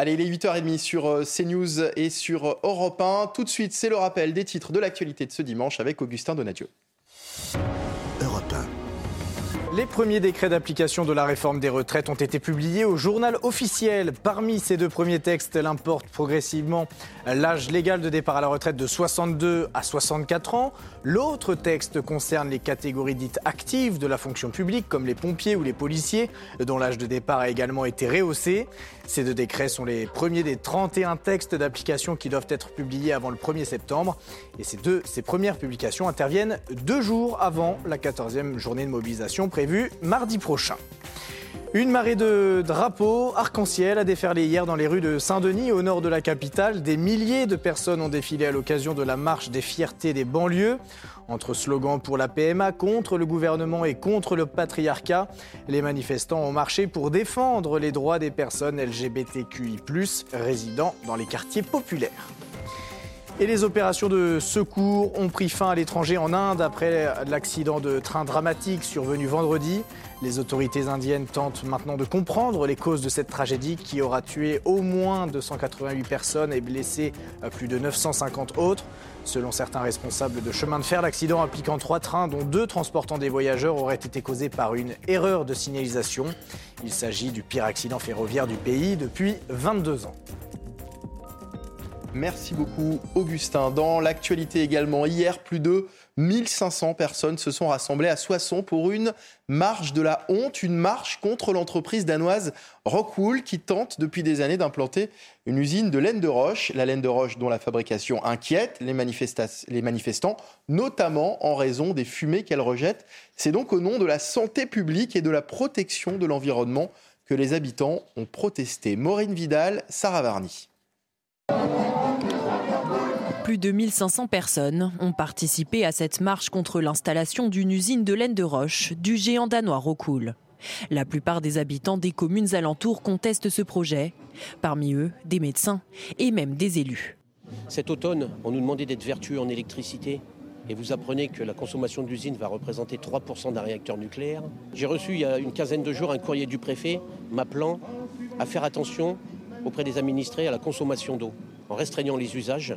[0.00, 3.32] Allez, il est 8h30 sur euh, CNews et sur Europe 1.
[3.34, 6.36] Tout de suite, c'est le rappel des titres de l'actualité de ce dimanche avec Augustin
[6.36, 6.68] Donadieu.
[9.78, 14.12] Les premiers décrets d'application de la réforme des retraites ont été publiés au journal officiel.
[14.12, 16.88] Parmi ces deux premiers textes, elle importe progressivement
[17.26, 20.72] l'âge légal de départ à la retraite de 62 à 64 ans.
[21.04, 25.62] L'autre texte concerne les catégories dites actives de la fonction publique, comme les pompiers ou
[25.62, 28.66] les policiers, dont l'âge de départ a également été rehaussé.
[29.06, 33.30] Ces deux décrets sont les premiers des 31 textes d'application qui doivent être publiés avant
[33.30, 34.18] le 1er septembre.
[34.58, 39.67] Et ces, deux, premières publications interviennent deux jours avant la 14e journée de mobilisation prévue
[40.02, 40.76] mardi prochain.
[41.74, 46.00] Une marée de drapeaux arc-en-ciel a déferlé hier dans les rues de Saint-Denis, au nord
[46.00, 46.82] de la capitale.
[46.82, 50.78] Des milliers de personnes ont défilé à l'occasion de la marche des fiertés des banlieues.
[51.28, 55.28] Entre slogans pour la PMA, contre le gouvernement et contre le patriarcat,
[55.68, 59.76] les manifestants ont marché pour défendre les droits des personnes LGBTQI,
[60.32, 62.28] résidant dans les quartiers populaires.
[63.40, 68.00] Et les opérations de secours ont pris fin à l'étranger en Inde après l'accident de
[68.00, 69.82] train dramatique survenu vendredi.
[70.22, 74.60] Les autorités indiennes tentent maintenant de comprendre les causes de cette tragédie qui aura tué
[74.64, 77.12] au moins 288 personnes et blessé
[77.56, 78.82] plus de 950 autres.
[79.22, 83.28] Selon certains responsables de chemin de fer, l'accident impliquant trois trains, dont deux transportant des
[83.28, 86.24] voyageurs, aurait été causé par une erreur de signalisation.
[86.82, 90.14] Il s'agit du pire accident ferroviaire du pays depuis 22 ans.
[92.14, 93.70] Merci beaucoup Augustin.
[93.70, 99.12] Dans l'actualité également, hier, plus de 1500 personnes se sont rassemblées à Soissons pour une
[99.46, 102.52] marche de la honte, une marche contre l'entreprise danoise
[102.86, 105.10] Rockwool qui tente depuis des années d'implanter
[105.44, 106.72] une usine de laine de roche.
[106.74, 108.94] La laine de roche dont la fabrication inquiète les,
[109.68, 113.04] les manifestants, notamment en raison des fumées qu'elle rejette.
[113.36, 116.90] C'est donc au nom de la santé publique et de la protection de l'environnement
[117.26, 118.96] que les habitants ont protesté.
[118.96, 120.68] Maureen Vidal, Sarah Varny.
[123.48, 128.34] Plus de 1500 personnes ont participé à cette marche contre l'installation d'une usine de laine
[128.34, 130.34] de roche du géant danois Rockwool.
[130.90, 134.12] La plupart des habitants des communes alentours contestent ce projet,
[134.60, 135.80] parmi eux des médecins
[136.18, 137.16] et même des élus.
[137.68, 140.20] Cet automne, on nous demandait d'être vertueux en électricité
[140.68, 144.42] et vous apprenez que la consommation de l'usine va représenter 3% d'un réacteur nucléaire.
[144.74, 147.80] J'ai reçu il y a une quinzaine de jours un courrier du préfet m'appelant
[148.38, 149.16] à faire attention
[149.64, 151.32] auprès des administrés à la consommation d'eau
[151.68, 152.76] en restreignant les usages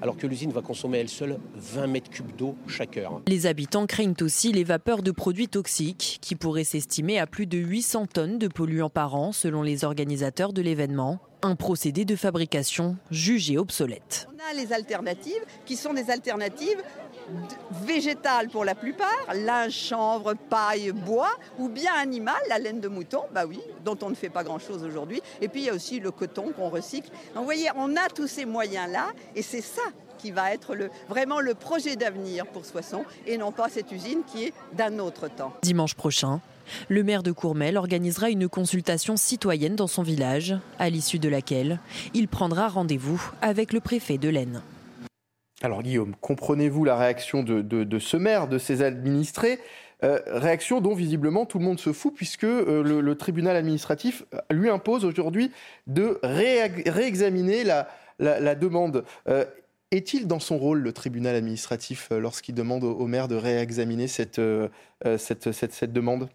[0.00, 3.20] alors que l'usine va consommer elle seule 20 mètres cubes d'eau chaque heure.
[3.26, 7.58] Les habitants craignent aussi les vapeurs de produits toxiques qui pourraient s'estimer à plus de
[7.58, 11.18] 800 tonnes de polluants par an selon les organisateurs de l'événement.
[11.42, 14.28] Un procédé de fabrication jugé obsolète.
[14.34, 16.82] On a les alternatives qui sont des alternatives
[17.84, 23.22] végétale pour la plupart, linge, chanvre, paille, bois, ou bien animal, la laine de mouton,
[23.32, 25.22] bah oui, dont on ne fait pas grand-chose aujourd'hui.
[25.40, 27.10] Et puis il y a aussi le coton qu'on recycle.
[27.34, 29.82] Vous voyez, on a tous ces moyens-là, et c'est ça
[30.18, 30.76] qui va être
[31.08, 35.28] vraiment le projet d'avenir pour Soissons, et non pas cette usine qui est d'un autre
[35.28, 35.52] temps.
[35.62, 36.40] Dimanche prochain,
[36.88, 41.78] le maire de Courmel organisera une consultation citoyenne dans son village, à l'issue de laquelle
[42.14, 44.62] il prendra rendez-vous avec le préfet de l'Aisne.
[45.62, 49.58] Alors Guillaume, comprenez-vous la réaction de, ce maire, de ses administrés?
[50.04, 54.38] Euh, réaction dont visiblement tout le monde se fout puisque euh, le, tribunal administratif euh,
[54.52, 55.50] lui impose aujourd'hui
[55.88, 59.04] de réexaminer la, demande.
[59.90, 64.40] Est-il dans son rôle, le tribunal administratif, lorsqu'il demande au, maire de réexaminer cette,
[65.16, 66.28] cette, demande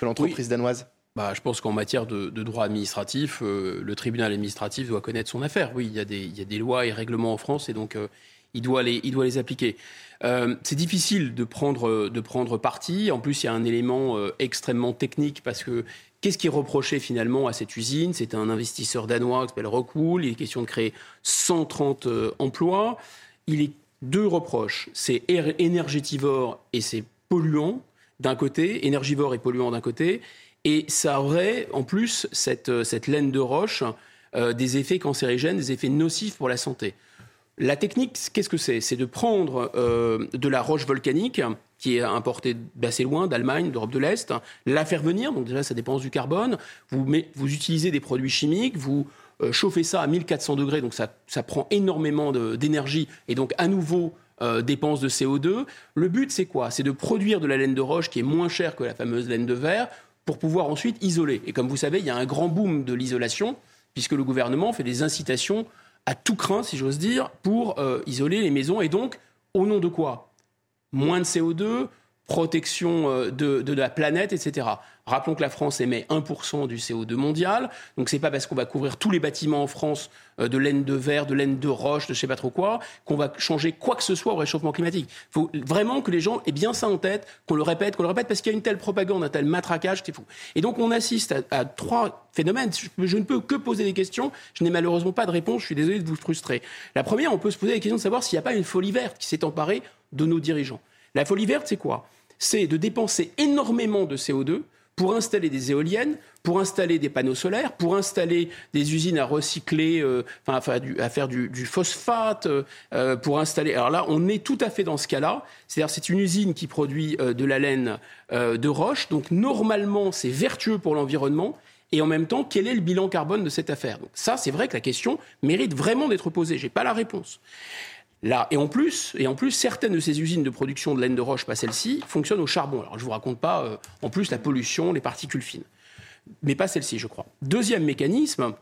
[0.00, 0.86] de l'entreprise danoise?
[1.16, 5.72] Bah, je pense qu'en matière de, droit administratif, le tribunal administratif doit connaître son affaire.
[5.74, 7.72] Oui, il y, a des, il y a des lois et règlements en France et
[7.72, 7.96] donc
[8.54, 9.76] il doit les, appliquer.
[10.24, 13.10] Euh, c'est difficile de prendre, parti.
[13.10, 15.84] En plus, il y a un élément euh, extrêmement technique parce que
[16.20, 18.12] qu'est-ce qui est reproché finalement à cette usine?
[18.12, 20.24] C'est un investisseur danois qui s'appelle Rockwool.
[20.24, 22.98] Il est question de créer 130 euh, emplois.
[23.46, 24.90] Il est deux reproches.
[24.92, 27.82] C'est énergétivore et c'est polluant
[28.20, 30.20] d'un côté, énergivore et polluant d'un côté.
[30.64, 32.68] Et ça aurait en plus cette
[33.08, 33.82] laine de roche
[34.34, 36.94] des effets cancérigènes, des effets nocifs pour la santé.
[37.58, 38.80] La technique, qu'est-ce que c'est?
[38.80, 41.42] C'est de prendre euh, de la roche volcanique
[41.78, 44.32] qui est importée d'assez loin, d'Allemagne, d'Europe de l'Est,
[44.66, 46.56] la faire venir, donc déjà ça dépense du carbone,
[46.90, 49.06] vous, vous utilisez des produits chimiques, vous
[49.42, 53.68] euh, chauffez ça à 1400 degrés, donc ça, ça prend énormément d'énergie et donc à
[53.68, 55.66] nouveau euh, dépense de CO2.
[55.94, 56.70] Le but c'est quoi?
[56.70, 59.28] C'est de produire de la laine de roche qui est moins chère que la fameuse
[59.28, 59.88] laine de verre
[60.24, 61.42] pour pouvoir ensuite isoler.
[61.46, 63.56] Et comme vous savez, il y a un grand boom de l'isolation
[63.92, 65.66] puisque le gouvernement fait des incitations
[66.06, 68.80] à tout craint, si j'ose dire, pour euh, isoler les maisons.
[68.80, 69.18] Et donc,
[69.54, 70.30] au nom de quoi?
[70.92, 71.88] Moins de CO2,
[72.32, 74.66] protection euh, de, la planète, etc.
[75.04, 77.68] Rappelons que la France émet 1% du CO2 mondial,
[77.98, 80.08] donc c'est pas parce qu'on va couvrir tous les bâtiments en France
[80.40, 82.78] euh, de laine de verre, de laine de roche, de je sais pas trop quoi,
[83.04, 85.10] qu'on va changer quoi que ce soit au réchauffement climatique.
[85.10, 88.02] Il faut vraiment que les gens aient bien ça en tête, qu'on le répète, qu'on
[88.02, 90.24] le répète, parce qu'il y a une telle propagande, un tel matraquage, c'est fou.
[90.54, 92.70] Et donc on assiste à, trois phénomènes.
[92.96, 94.32] Je, ne peux que poser des questions.
[94.54, 95.60] Je n'ai malheureusement pas de réponse.
[95.60, 96.62] Je suis désolé de vous frustrer.
[96.94, 98.64] La première, on peut se poser la question de savoir s'il n'y a pas une
[98.64, 100.80] folie verte qui s'est emparée de nos dirigeants.
[101.14, 102.06] La folie verte, c'est quoi?
[102.44, 104.62] C'est de dépenser énormément de CO2
[104.96, 110.00] pour installer des éoliennes, pour installer des panneaux solaires, pour installer des usines à recycler,
[110.00, 113.74] euh, à, faire du, phosphate, euh, euh, pour installer.
[113.74, 115.44] Alors là, on est tout à fait dans ce cas-là.
[115.68, 117.98] C'est-à-dire, c'est une usine qui produit de la laine
[118.32, 119.08] de roche.
[119.08, 121.56] Donc normalement, c'est vertueux pour l'environnement.
[121.92, 123.98] Et en même temps, quel est le bilan carbone de cette affaire?
[123.98, 126.58] Donc ça, c'est vrai que la question mérite vraiment d'être posée.
[126.58, 127.38] J'ai pas la réponse.
[128.24, 131.20] Et en plus, et en plus, certaines de ces usines de production de laine de
[131.20, 132.80] roche, pas celle-ci, fonctionnent au charbon.
[132.80, 135.64] Alors, je vous raconte pas, euh, en plus, la pollution, les particules fines,
[136.42, 137.26] mais pas celle-ci, je crois.
[137.42, 138.54] Deuxième mécanisme,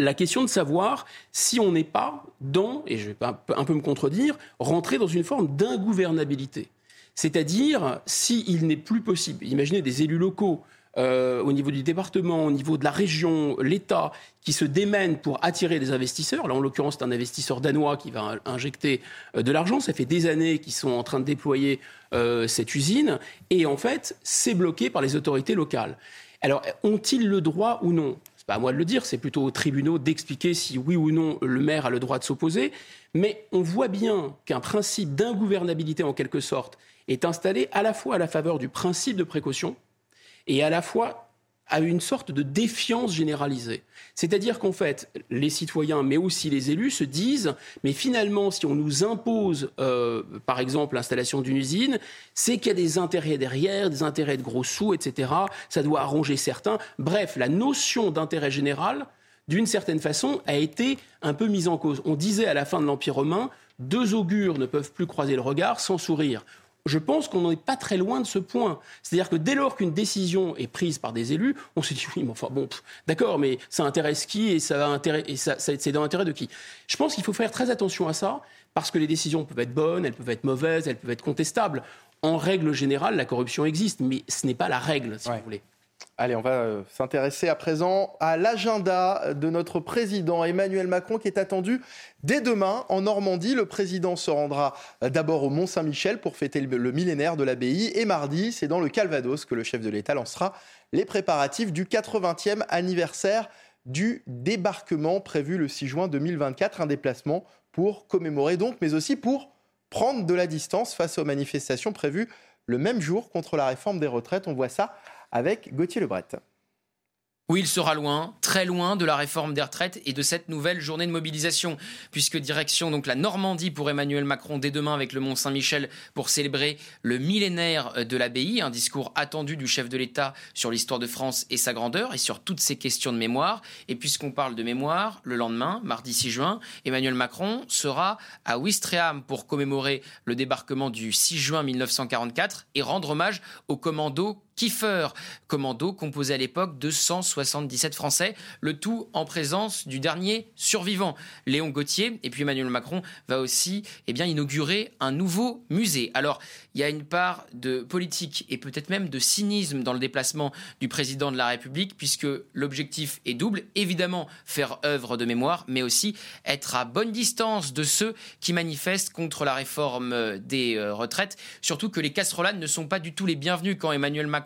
[0.00, 3.82] la question de savoir si on n'est pas dans, et je vais un peu me
[3.82, 6.68] contredire, rentrer dans une forme d'ingouvernabilité.
[7.14, 10.64] C'est-à-dire, s'il n'est plus possible, imaginez des élus locaux
[10.98, 15.38] euh, au niveau du département, au niveau de la région, l'État, qui se démène pour
[15.42, 16.46] attirer des investisseurs.
[16.46, 19.00] Là, en l'occurrence, c'est un investisseur danois qui va injecter
[19.36, 19.80] euh, de l'argent.
[19.80, 21.80] Ça fait des années qu'ils sont en train de déployer
[22.12, 23.18] euh, cette usine.
[23.50, 25.96] Et en fait, c'est bloqué par les autorités locales.
[26.42, 28.18] Alors, ont-ils le droit ou non?
[28.36, 31.12] C'est pas à moi de le dire, c'est plutôt aux tribunaux d'expliquer si oui ou
[31.12, 32.72] non le maire a le droit de s'opposer.
[33.14, 36.76] Mais on voit bien qu'un principe d'ingouvernabilité, en quelque sorte,
[37.08, 39.76] est installé à la fois à la faveur du principe de précaution,
[40.46, 41.28] et à la fois
[41.72, 43.82] à une sorte de défiance généralisée.
[44.14, 48.74] C'est-à-dire qu'en fait, les citoyens, mais aussi les élus, se disent, mais finalement, si on
[48.74, 51.98] nous impose, euh, par exemple, l'installation d'une usine,
[52.34, 55.32] c'est qu'il y a des intérêts derrière, des intérêts de gros sous, etc.
[55.70, 56.76] Ça doit arranger certains.
[56.98, 59.06] Bref, la notion d'intérêt général,
[59.48, 62.02] d'une certaine façon, a été un peu mise en cause.
[62.04, 65.40] On disait à la fin de l'Empire romain, deux augures ne peuvent plus croiser le
[65.40, 66.44] regard sans sourire
[66.86, 68.80] je pense qu'on n'en est pas très loin de ce point.
[69.02, 72.24] C'est-à-dire que dès lors qu'une décision est prise par des élus, on se dit oui,
[72.24, 72.68] mais enfin bon,
[73.06, 76.48] d'accord, mais ça intéresse qui et ça va et ça, c'est dans l'intérêt de qui?
[76.88, 78.40] Je pense qu'il faut faire très attention à ça
[78.74, 81.82] parce que les décisions peuvent être bonnes, elles peuvent être mauvaises, elles peuvent être contestables.
[82.22, 85.62] En règle générale, la corruption existe, mais ce n'est pas la règle, si vous voulez.
[86.18, 91.26] Allez, on va euh, s'intéresser à présent à l'agenda de notre président Emmanuel Macron qui
[91.26, 91.80] est attendu
[92.22, 93.54] dès demain en Normandie.
[93.54, 98.04] Le président se rendra euh, d'abord au Mont-Saint-Michel pour fêter le millénaire de l'abbaye et
[98.04, 100.52] mardi, c'est dans le Calvados que le chef de l'État lancera
[100.92, 103.48] les préparatifs du 80e anniversaire
[103.86, 106.82] du débarquement prévu le 6 juin 2024.
[106.82, 109.50] Un déplacement pour commémorer donc, mais aussi pour
[109.88, 112.28] prendre de la distance face aux manifestations prévues
[112.66, 114.46] le même jour contre la réforme des retraites.
[114.46, 114.94] On voit ça
[115.32, 116.26] avec Gauthier Lebret.
[117.48, 120.80] Oui, il sera loin, très loin de la réforme des retraites et de cette nouvelle
[120.80, 121.76] journée de mobilisation,
[122.10, 126.30] puisque direction donc la Normandie pour Emmanuel Macron dès demain avec le Mont Saint-Michel pour
[126.30, 131.06] célébrer le millénaire de l'abbaye, un discours attendu du chef de l'État sur l'histoire de
[131.06, 133.60] France et sa grandeur et sur toutes ces questions de mémoire.
[133.88, 138.16] Et puisqu'on parle de mémoire, le lendemain, mardi 6 juin, Emmanuel Macron sera
[138.46, 144.42] à Ouistreham pour commémorer le débarquement du 6 juin 1944 et rendre hommage aux commandos
[144.56, 145.08] Kiefer,
[145.46, 151.70] commando composé à l'époque de 177 Français, le tout en présence du dernier survivant, Léon
[151.70, 152.20] Gauthier.
[152.22, 156.10] Et puis Emmanuel Macron va aussi eh bien, inaugurer un nouveau musée.
[156.14, 156.38] Alors,
[156.74, 160.52] il y a une part de politique et peut-être même de cynisme dans le déplacement
[160.80, 163.64] du président de la République, puisque l'objectif est double.
[163.74, 169.10] Évidemment, faire œuvre de mémoire, mais aussi être à bonne distance de ceux qui manifestent
[169.10, 171.36] contre la réforme des euh, retraites.
[171.60, 174.41] Surtout que les casserolades ne sont pas du tout les bienvenus quand Emmanuel Macron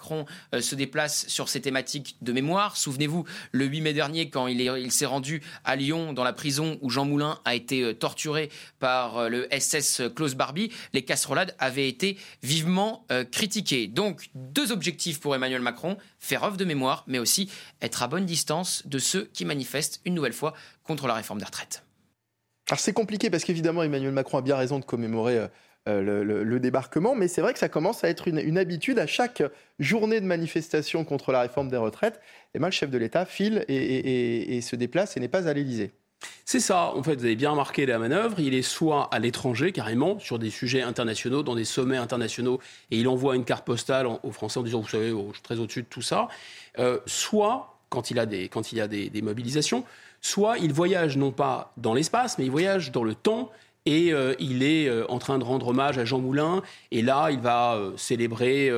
[0.55, 2.77] euh, se déplace sur ces thématiques de mémoire.
[2.77, 6.91] Souvenez-vous, le 8 mai dernier, quand il, s'est rendu à Lyon, dans la prison où
[6.91, 12.17] Jean Moulin a été euh, torturé par le SS Klaus Barbie, les casserolades avaient été
[12.43, 13.87] vivement euh, critiqué.
[13.87, 17.51] Donc, deux objectifs pour Emmanuel Macron, faire œuvre de mémoire, mais aussi
[17.83, 20.55] être à bonne distance de ceux qui manifestent une nouvelle fois
[20.85, 21.83] contre la réforme des retraites.
[22.69, 25.47] Alors c'est compliqué parce qu'évidemment Emmanuel Macron a bien raison de commémorer
[25.89, 29.43] euh, le, débarquement, mais c'est vrai que ça commence à être une, habitude à chaque
[29.79, 32.21] journée de manifestation contre la réforme des retraites.
[32.55, 35.93] Et ben, le chef de l'État file et, se déplace et n'est pas à l'Élysée.
[36.45, 38.41] C'est ça, en fait, vous avez bien remarqué la manœuvre.
[38.41, 42.59] Il est soit à l'étranger, carrément, sur des sujets internationaux, dans des sommets internationaux,
[42.91, 45.43] et il envoie une carte postale aux Français en disant, vous savez, oh, je suis
[45.43, 46.29] très au-dessus de tout ça.
[46.79, 49.85] Euh, soit, quand il a, des, quand il y a des mobilisations,
[50.21, 53.51] soit il voyage non pas dans l'espace, mais il voyage dans le temps
[53.87, 56.63] et euh, il est euh, en train de rendre hommage à Jean Moulin.
[56.91, 58.71] Et là, il va euh, célébrer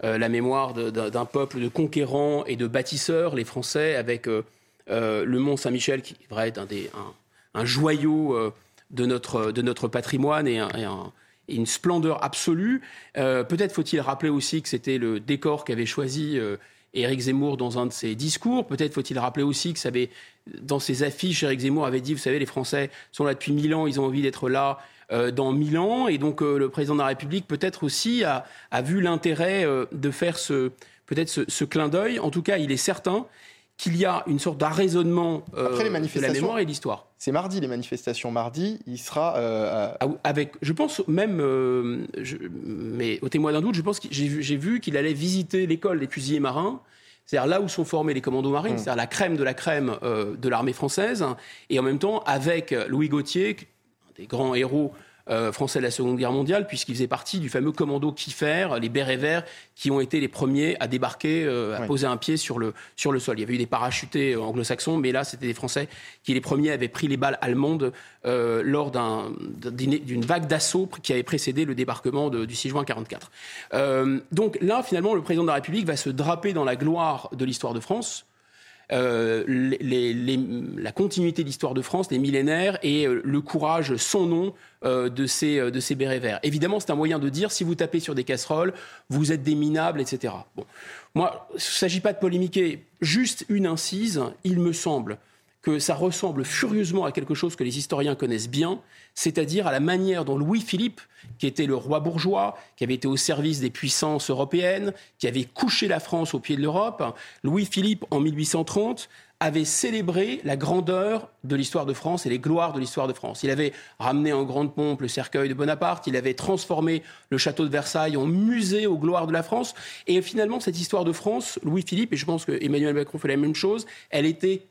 [0.00, 6.02] la mémoire d'un peuple de conquérants et de bâtisseurs, les Français, avec le Mont Saint-Michel,
[6.02, 6.60] qui devrait être
[7.54, 8.52] un, joyau
[8.90, 10.60] de notre patrimoine et,
[11.48, 12.82] une splendeur absolue.
[13.14, 16.36] Peut-être faut-il rappeler aussi que c'était le décor qu'avait choisi
[16.94, 18.66] Éric Zemmour dans un de ses discours.
[18.66, 20.10] Peut-être faut-il rappeler aussi que ça avait,
[20.60, 23.74] dans ses affiches, Éric Zemmour avait dit, vous savez, les Français sont là depuis mille
[23.74, 24.78] ans, ils ont envie d'être là
[25.12, 26.08] euh, dans mille ans.
[26.08, 28.44] Et donc euh, le président de la République peut-être aussi a,
[28.82, 30.70] vu l'intérêt euh, de faire ce,
[31.06, 32.18] peut-être ce, clin d'œil.
[32.18, 33.26] En tout cas, il est certain
[33.76, 37.06] qu'il y a une sorte d'arraisonnement de la mémoire et de l'histoire.
[37.18, 38.30] C'est mardi, les manifestations.
[38.30, 39.34] Mardi, il sera...
[40.00, 42.06] Ah avec, je pense même,
[42.64, 46.06] mais au témoin d'un doute, je pense que j'ai vu qu'il allait visiter l'école des
[46.06, 46.80] fusiliers marins
[47.24, 48.78] c'est-à-dire là où sont formés les commandos marines, mmh.
[48.78, 51.24] c'est-à-dire la crème de la crème de l'armée française,
[51.70, 53.56] et en même temps avec Louis Gauthier,
[54.08, 54.92] un des grands héros
[55.30, 58.88] euh, français de la Seconde Guerre mondiale, puisqu'il faisait partie du fameux commando Kiefer, les
[58.88, 59.44] bérets verts,
[59.76, 63.12] qui ont été les premiers à débarquer, euh, à poser un pied sur le, sur
[63.12, 63.38] le sol.
[63.38, 65.88] Il y avait eu des parachutés euh, anglo-saxons, mais là, c'était des Français
[66.24, 67.92] qui, les premiers, avaient pris les balles allemandes
[68.24, 73.30] lors d'une vague d'assaut qui avait précédé le débarquement du 6 juin 1944.
[74.30, 77.44] donc là, finalement, le président de la République va se draper dans la gloire de
[77.44, 78.24] l'histoire de France
[78.92, 79.44] euh,
[80.76, 85.08] la continuité de l'histoire de France, les millénaires et euh, le courage sans nom euh,
[85.08, 86.40] de, ces, de bérets verts.
[86.42, 88.74] Évidemment, c'est un moyen de dire si vous tapez sur des casseroles,
[89.08, 90.34] vous êtes des minables, etc.
[90.56, 90.66] Bon.
[91.14, 95.18] Moi, il ne s'agit pas de polémiquer, juste une incise, il me semble
[95.62, 98.80] que ça ressemble furieusement à quelque chose que les historiens connaissent bien,
[99.14, 101.00] c'est-à-dire à la manière dont Louis-Philippe,
[101.38, 105.44] qui était le roi bourgeois, qui avait été au service des puissances européennes, qui avait
[105.44, 111.56] couché la France au pied de l'Europe, Louis-Philippe, en 1830, avait célébré la grandeur de
[111.56, 113.42] l'histoire de France et les gloires de l'histoire de France.
[113.42, 117.64] Il avait ramené en grande pompe le cercueil de Bonaparte, il avait transformé le château
[117.64, 119.74] de Versailles en musée aux gloires de la France.
[120.06, 123.36] Et finalement, cette histoire de France, Louis-Philippe, et je pense que Emmanuel Macron fait la
[123.36, 124.62] même chose, elle était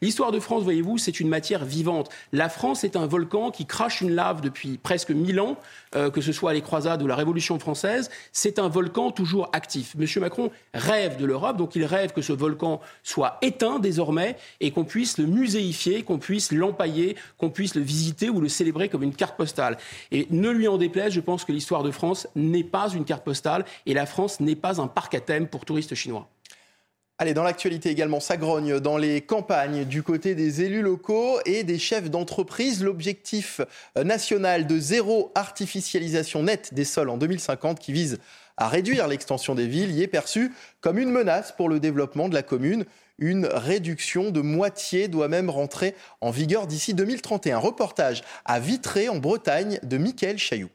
[0.00, 2.08] L'histoire de France, voyez-vous, c'est une matière vivante.
[2.32, 5.58] La France est un volcan qui crache une lave depuis presque mille ans,
[5.94, 8.10] euh, que ce soit les croisades ou la Révolution française.
[8.32, 9.94] C'est un volcan toujours actif.
[9.96, 14.70] Monsieur Macron rêve de l'Europe, donc il rêve que ce volcan soit éteint désormais et
[14.70, 19.02] qu'on puisse le muséifier, qu'on puisse l'empailler, qu'on puisse le visiter ou le célébrer comme
[19.02, 19.76] une carte postale.
[20.10, 23.24] Et ne lui en déplaise, je pense que l'histoire de France n'est pas une carte
[23.24, 26.30] postale et la France n'est pas un parc à thème pour touristes chinois.
[27.20, 31.64] Allez, dans l'actualité également, ça grogne dans les campagnes du côté des élus locaux et
[31.64, 32.84] des chefs d'entreprise.
[32.84, 33.60] L'objectif
[33.96, 38.18] euh, national de zéro artificialisation nette des sols en 2050 qui vise
[38.56, 42.34] à réduire l'extension des villes y est perçu comme une menace pour le développement de
[42.34, 42.84] la commune.
[43.18, 47.58] Une réduction de moitié doit même rentrer en vigueur d'ici 2031.
[47.58, 50.70] Reportage à Vitré en Bretagne de Mickaël Chailloux.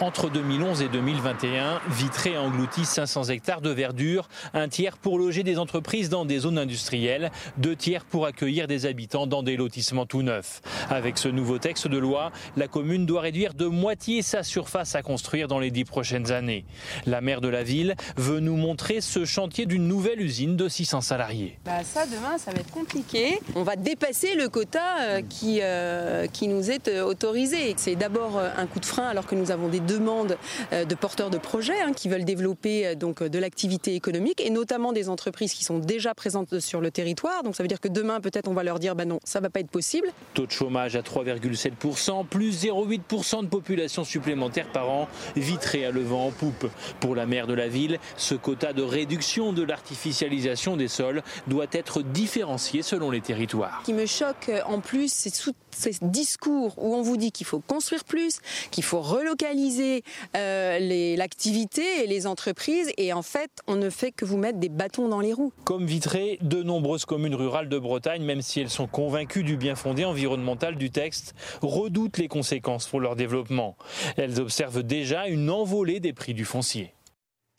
[0.00, 5.44] Entre 2011 et 2021, Vitré a englouti 500 hectares de verdure, un tiers pour loger
[5.44, 10.04] des entreprises dans des zones industrielles, deux tiers pour accueillir des habitants dans des lotissements
[10.04, 10.62] tout neufs.
[10.90, 15.02] Avec ce nouveau texte de loi, la commune doit réduire de moitié sa surface à
[15.02, 16.64] construire dans les dix prochaines années.
[17.06, 21.02] La maire de la ville veut nous montrer ce chantier d'une nouvelle usine de 600
[21.02, 21.58] salariés.
[21.64, 23.38] Bah ça, demain, ça va être compliqué.
[23.54, 27.74] On va dépasser le quota euh, qui, euh, qui nous est euh, autorisé.
[27.76, 30.36] C'est d'abord un coup de frein alors que nous avons des demande
[30.72, 34.50] euh, de porteurs de projets hein, qui veulent développer euh, donc de l'activité économique et
[34.50, 37.42] notamment des entreprises qui sont déjà présentes sur le territoire.
[37.42, 39.50] Donc ça veut dire que demain peut-être on va leur dire bah non, ça va
[39.50, 40.08] pas être possible.
[40.34, 46.02] Taux de chômage à 3,7%, plus 0,8% de population supplémentaire par an, vitré à le
[46.02, 46.66] vent en poupe.
[47.00, 51.66] Pour la maire de la ville, ce quota de réduction de l'artificialisation des sols doit
[51.72, 53.80] être différencié selon les territoires.
[53.80, 55.30] Ce qui me choque euh, en plus, c'est
[55.74, 60.02] ces discours où on vous dit qu'il faut construire plus, qu'il faut relocaliser
[60.36, 64.68] euh, l'activité et les entreprises, et en fait, on ne fait que vous mettre des
[64.68, 65.52] bâtons dans les roues.
[65.64, 69.74] Comme Vitré, de nombreuses communes rurales de Bretagne, même si elles sont convaincues du bien
[69.74, 73.76] fondé environnemental du texte, redoutent les conséquences pour leur développement.
[74.16, 76.94] Elles observent déjà une envolée des prix du foncier.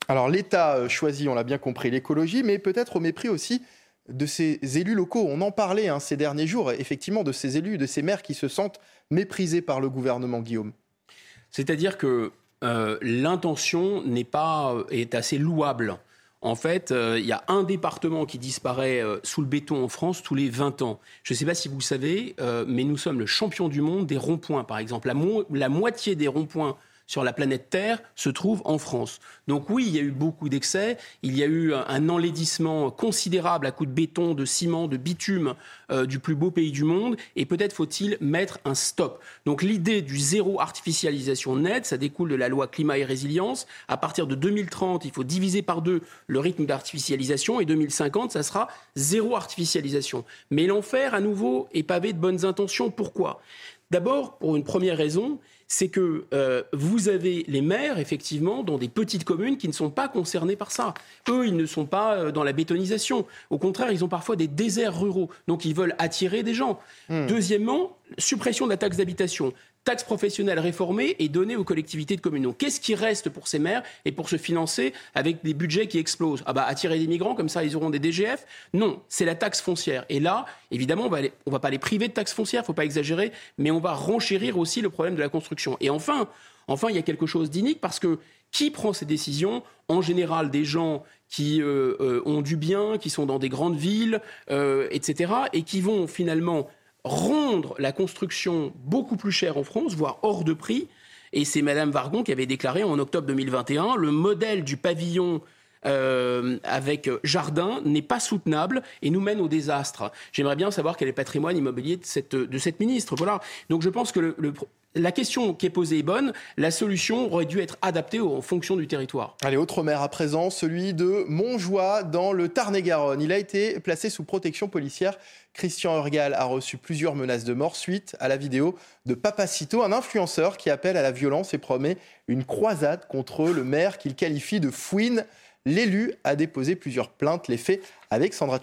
[0.08, 3.62] Alors l'État choisit, on l'a bien compris, l'écologie, mais peut-être au mépris aussi
[4.10, 5.26] de ces élus locaux.
[5.28, 8.34] On en parlait hein, ces derniers jours, effectivement, de ces élus, de ces maires qui
[8.34, 8.80] se sentent
[9.10, 10.74] méprisés par le gouvernement, Guillaume.
[11.50, 12.32] C'est-à-dire que
[12.64, 15.98] euh, l'intention n'est pas est assez louable.
[16.42, 19.88] En fait, euh, il y a un département qui disparaît euh, sous le béton en
[19.88, 21.00] France tous les 20 ans.
[21.24, 22.36] Je ne sais pas si vous savez,
[22.68, 25.12] mais nous sommes le champion du monde des ronds-points, par exemple.
[25.52, 26.78] la moitié des ronds-points
[27.08, 29.20] sur la planète Terre se trouve en France.
[29.48, 33.68] Donc oui, il y a eu beaucoup d'excès, il y a eu un enlaidissement considérable
[33.68, 35.54] à coups de béton, de ciment, de bitume
[35.92, 39.24] euh, du plus beau pays du monde, et peut-être faut-il mettre un stop.
[39.46, 43.68] Donc l'idée du zéro artificialisation nette, ça découle de la loi climat et résilience.
[43.88, 48.44] À partir de 2030, il faut diviser par deux le rythme d'artificialisation, et 2050, ça
[48.44, 50.26] sera zéro artificialisation.
[50.50, 52.90] Mais l'enfer, à nouveau, est pavé de bonnes intentions.
[52.90, 53.42] Pourquoi?
[53.92, 58.88] D'abord, pour une première raison, c'est que euh, vous avez les maires, effectivement, dans des
[58.88, 60.94] petites communes qui ne sont pas concernés par ça.
[61.30, 63.26] Eux, ils ne sont pas euh, dans la bétonisation.
[63.50, 65.30] Au contraire, ils ont parfois des déserts ruraux.
[65.48, 66.80] Donc, ils veulent attirer des gens.
[67.10, 67.26] Hmm.
[67.28, 69.54] Deuxièmement, suppression de la taxe d'habitation
[69.86, 72.54] taxe professionnelle réformée et donnée aux collectivités de communes.
[72.54, 76.44] qu'est-ce qui reste pour ces maires et pour se financer avec des budgets qui explosent?
[76.46, 79.62] Ah bah, attirer des migrants, comme ça, ils auront des DGF Non, c'est la taxe
[79.62, 80.04] foncière.
[80.10, 83.32] Et là, évidemment, on va, va pas les priver de taxe foncière, faut pas exagérer,
[83.58, 85.78] mais on va renchérir aussi le problème de la construction.
[85.80, 86.28] Et enfin,
[86.68, 88.20] enfin, il y a quelque chose d'inique parce que
[88.52, 89.64] qui prend ces décisions?
[89.88, 93.76] En général, des gens qui euh, euh, ont du bien, qui sont dans des grandes
[93.76, 96.70] villes, euh, etc., et qui vont finalement
[97.06, 100.90] rendre la construction beaucoup plus chère en France, voire hors de prix.
[101.34, 105.42] Et c'est Madame Vargon qui avait déclaré en octobre 2021 le modèle du pavillon
[105.86, 110.12] euh, avec jardin n'est pas soutenable et nous mène au désastre.
[110.32, 113.16] J'aimerais bien savoir quel est le patrimoine immobilier de cette, ministre.
[113.16, 113.40] Voilà.
[113.70, 114.36] Donc je pense que
[114.96, 118.78] la question qui est posée est bonne, la solution aurait dû être adaptée en fonction
[118.78, 119.36] du territoire.
[119.44, 123.22] Allez, autre maire à présent, celui de Montjoie dans le Tarn-et-Garonne.
[123.22, 125.18] Il a été placé sous protection policière.
[125.54, 129.92] Christian Urgal a reçu plusieurs menaces de mort suite à la vidéo de Papacito, un
[129.92, 134.60] influenceur qui appelle à la violence et promet une croisade contre le maire qu'il qualifie
[134.60, 135.26] de fouine.
[135.66, 138.60] L'élu a déposé plusieurs plaintes, les faits avec Sandra.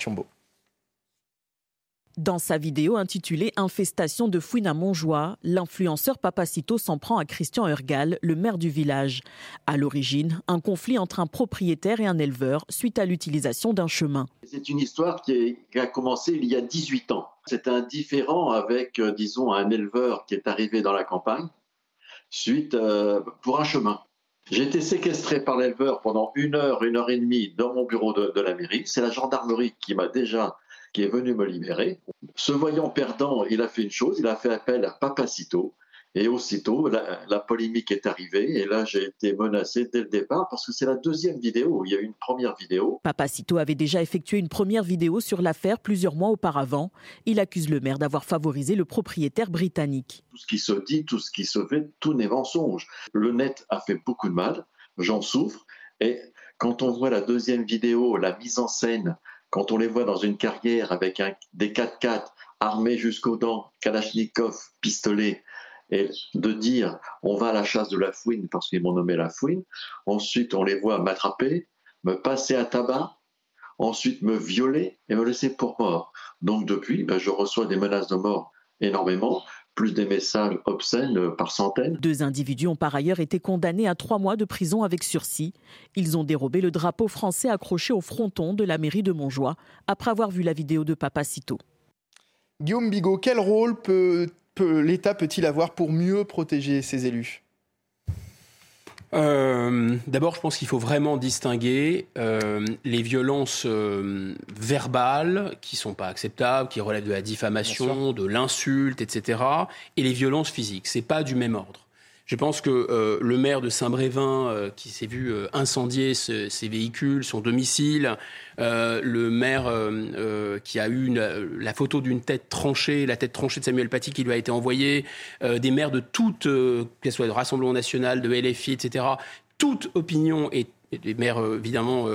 [2.18, 7.66] Dans sa vidéo intitulée Infestation de fouines à Montjoie, l'influenceur Papacito s'en prend à Christian
[7.66, 9.22] Urgal, le maire du village.
[9.66, 14.26] À l'origine, un conflit entre un propriétaire et un éleveur suite à l'utilisation d'un chemin.
[14.44, 17.28] C'est une histoire qui, a commencé il y a 18 ans.
[17.46, 21.48] C'est un différent avec, euh, disons, un éleveur qui est arrivé dans la campagne
[22.28, 24.00] suite euh, pour un chemin.
[24.52, 28.12] J'ai été séquestré par l'éleveur pendant une heure, une heure et demie dans mon bureau
[28.12, 28.82] de la mairie.
[28.84, 30.58] C'est la gendarmerie qui m'a déjà
[30.92, 32.00] qui est venu me libérer.
[32.34, 35.72] Se voyant perdant, il a fait une chose, il a fait appel à Papacito.
[36.14, 40.66] Et aussitôt, la, polémique est arrivée et là, j'ai été menacé dès le départ parce
[40.66, 41.84] que c'est la deuxième vidéo.
[41.86, 43.00] Il y a eu une première vidéo.
[43.02, 46.92] Papacito avait déjà effectué une première vidéo sur l'affaire plusieurs mois auparavant.
[47.24, 50.22] Il accuse le maire d'avoir favorisé le propriétaire britannique.
[50.30, 52.86] Tout ce qui se dit, tout ce qui se fait, tout n'est mensonge.
[53.14, 54.66] Le net a fait beaucoup de mal,
[54.98, 55.64] j'en souffre.
[56.00, 56.20] Et
[56.58, 59.16] quand on voit la deuxième vidéo, la mise en scène
[59.52, 62.24] quand on les voit dans une carrière avec un, des 4x4
[62.60, 65.44] armés jusqu'aux dents, Kalachnikov, pistolet,
[65.92, 69.14] et de dire on va à la chasse de la fouine parce qu'ils m'ont nommé
[69.14, 69.62] la fouine,
[70.06, 71.68] ensuite on les voit m'attraper,
[72.02, 73.16] me passer à tabac,
[73.78, 76.12] ensuite me violer et me laisser pour mort.
[76.40, 81.50] Donc depuis, ben, je reçois des menaces de mort énormément plus des messages obscènes par
[81.50, 81.96] centaines.
[81.96, 85.54] Deux individus ont par ailleurs été condamnés à trois mois de prison avec sursis.
[85.96, 90.10] Ils ont dérobé le drapeau français accroché au fronton de la mairie de Montjoie après
[90.10, 91.58] avoir vu la vidéo de Papacito.
[92.60, 94.28] Guillaume Bigot, quel rôle peut,
[94.60, 97.42] l'État peut-il avoir pour mieux protéger ses élus?
[99.14, 105.94] Euh, D'abord, je pense qu'il faut vraiment distinguer euh, les violences euh, verbales qui sont
[105.94, 109.42] pas acceptables, qui relèvent de la diffamation, de l'insulte, etc.,
[109.96, 110.86] et les violences physiques.
[110.86, 111.81] C'est pas du même ordre.
[112.32, 116.48] Je pense que euh, le maire de Saint-Brévin, euh, qui s'est vu euh, incendier ses
[116.66, 118.16] véhicules, son domicile,
[118.56, 119.70] le maire
[120.64, 124.24] qui a eu la photo d'une tête tranchée, la tête tranchée de Samuel Paty qui
[124.24, 125.04] lui a été envoyée,
[125.42, 129.04] des maires de toutes, que soit de Rassemblement national, de LFI, etc.,
[129.58, 130.66] toute opinion et
[130.98, 132.06] des maires évidemment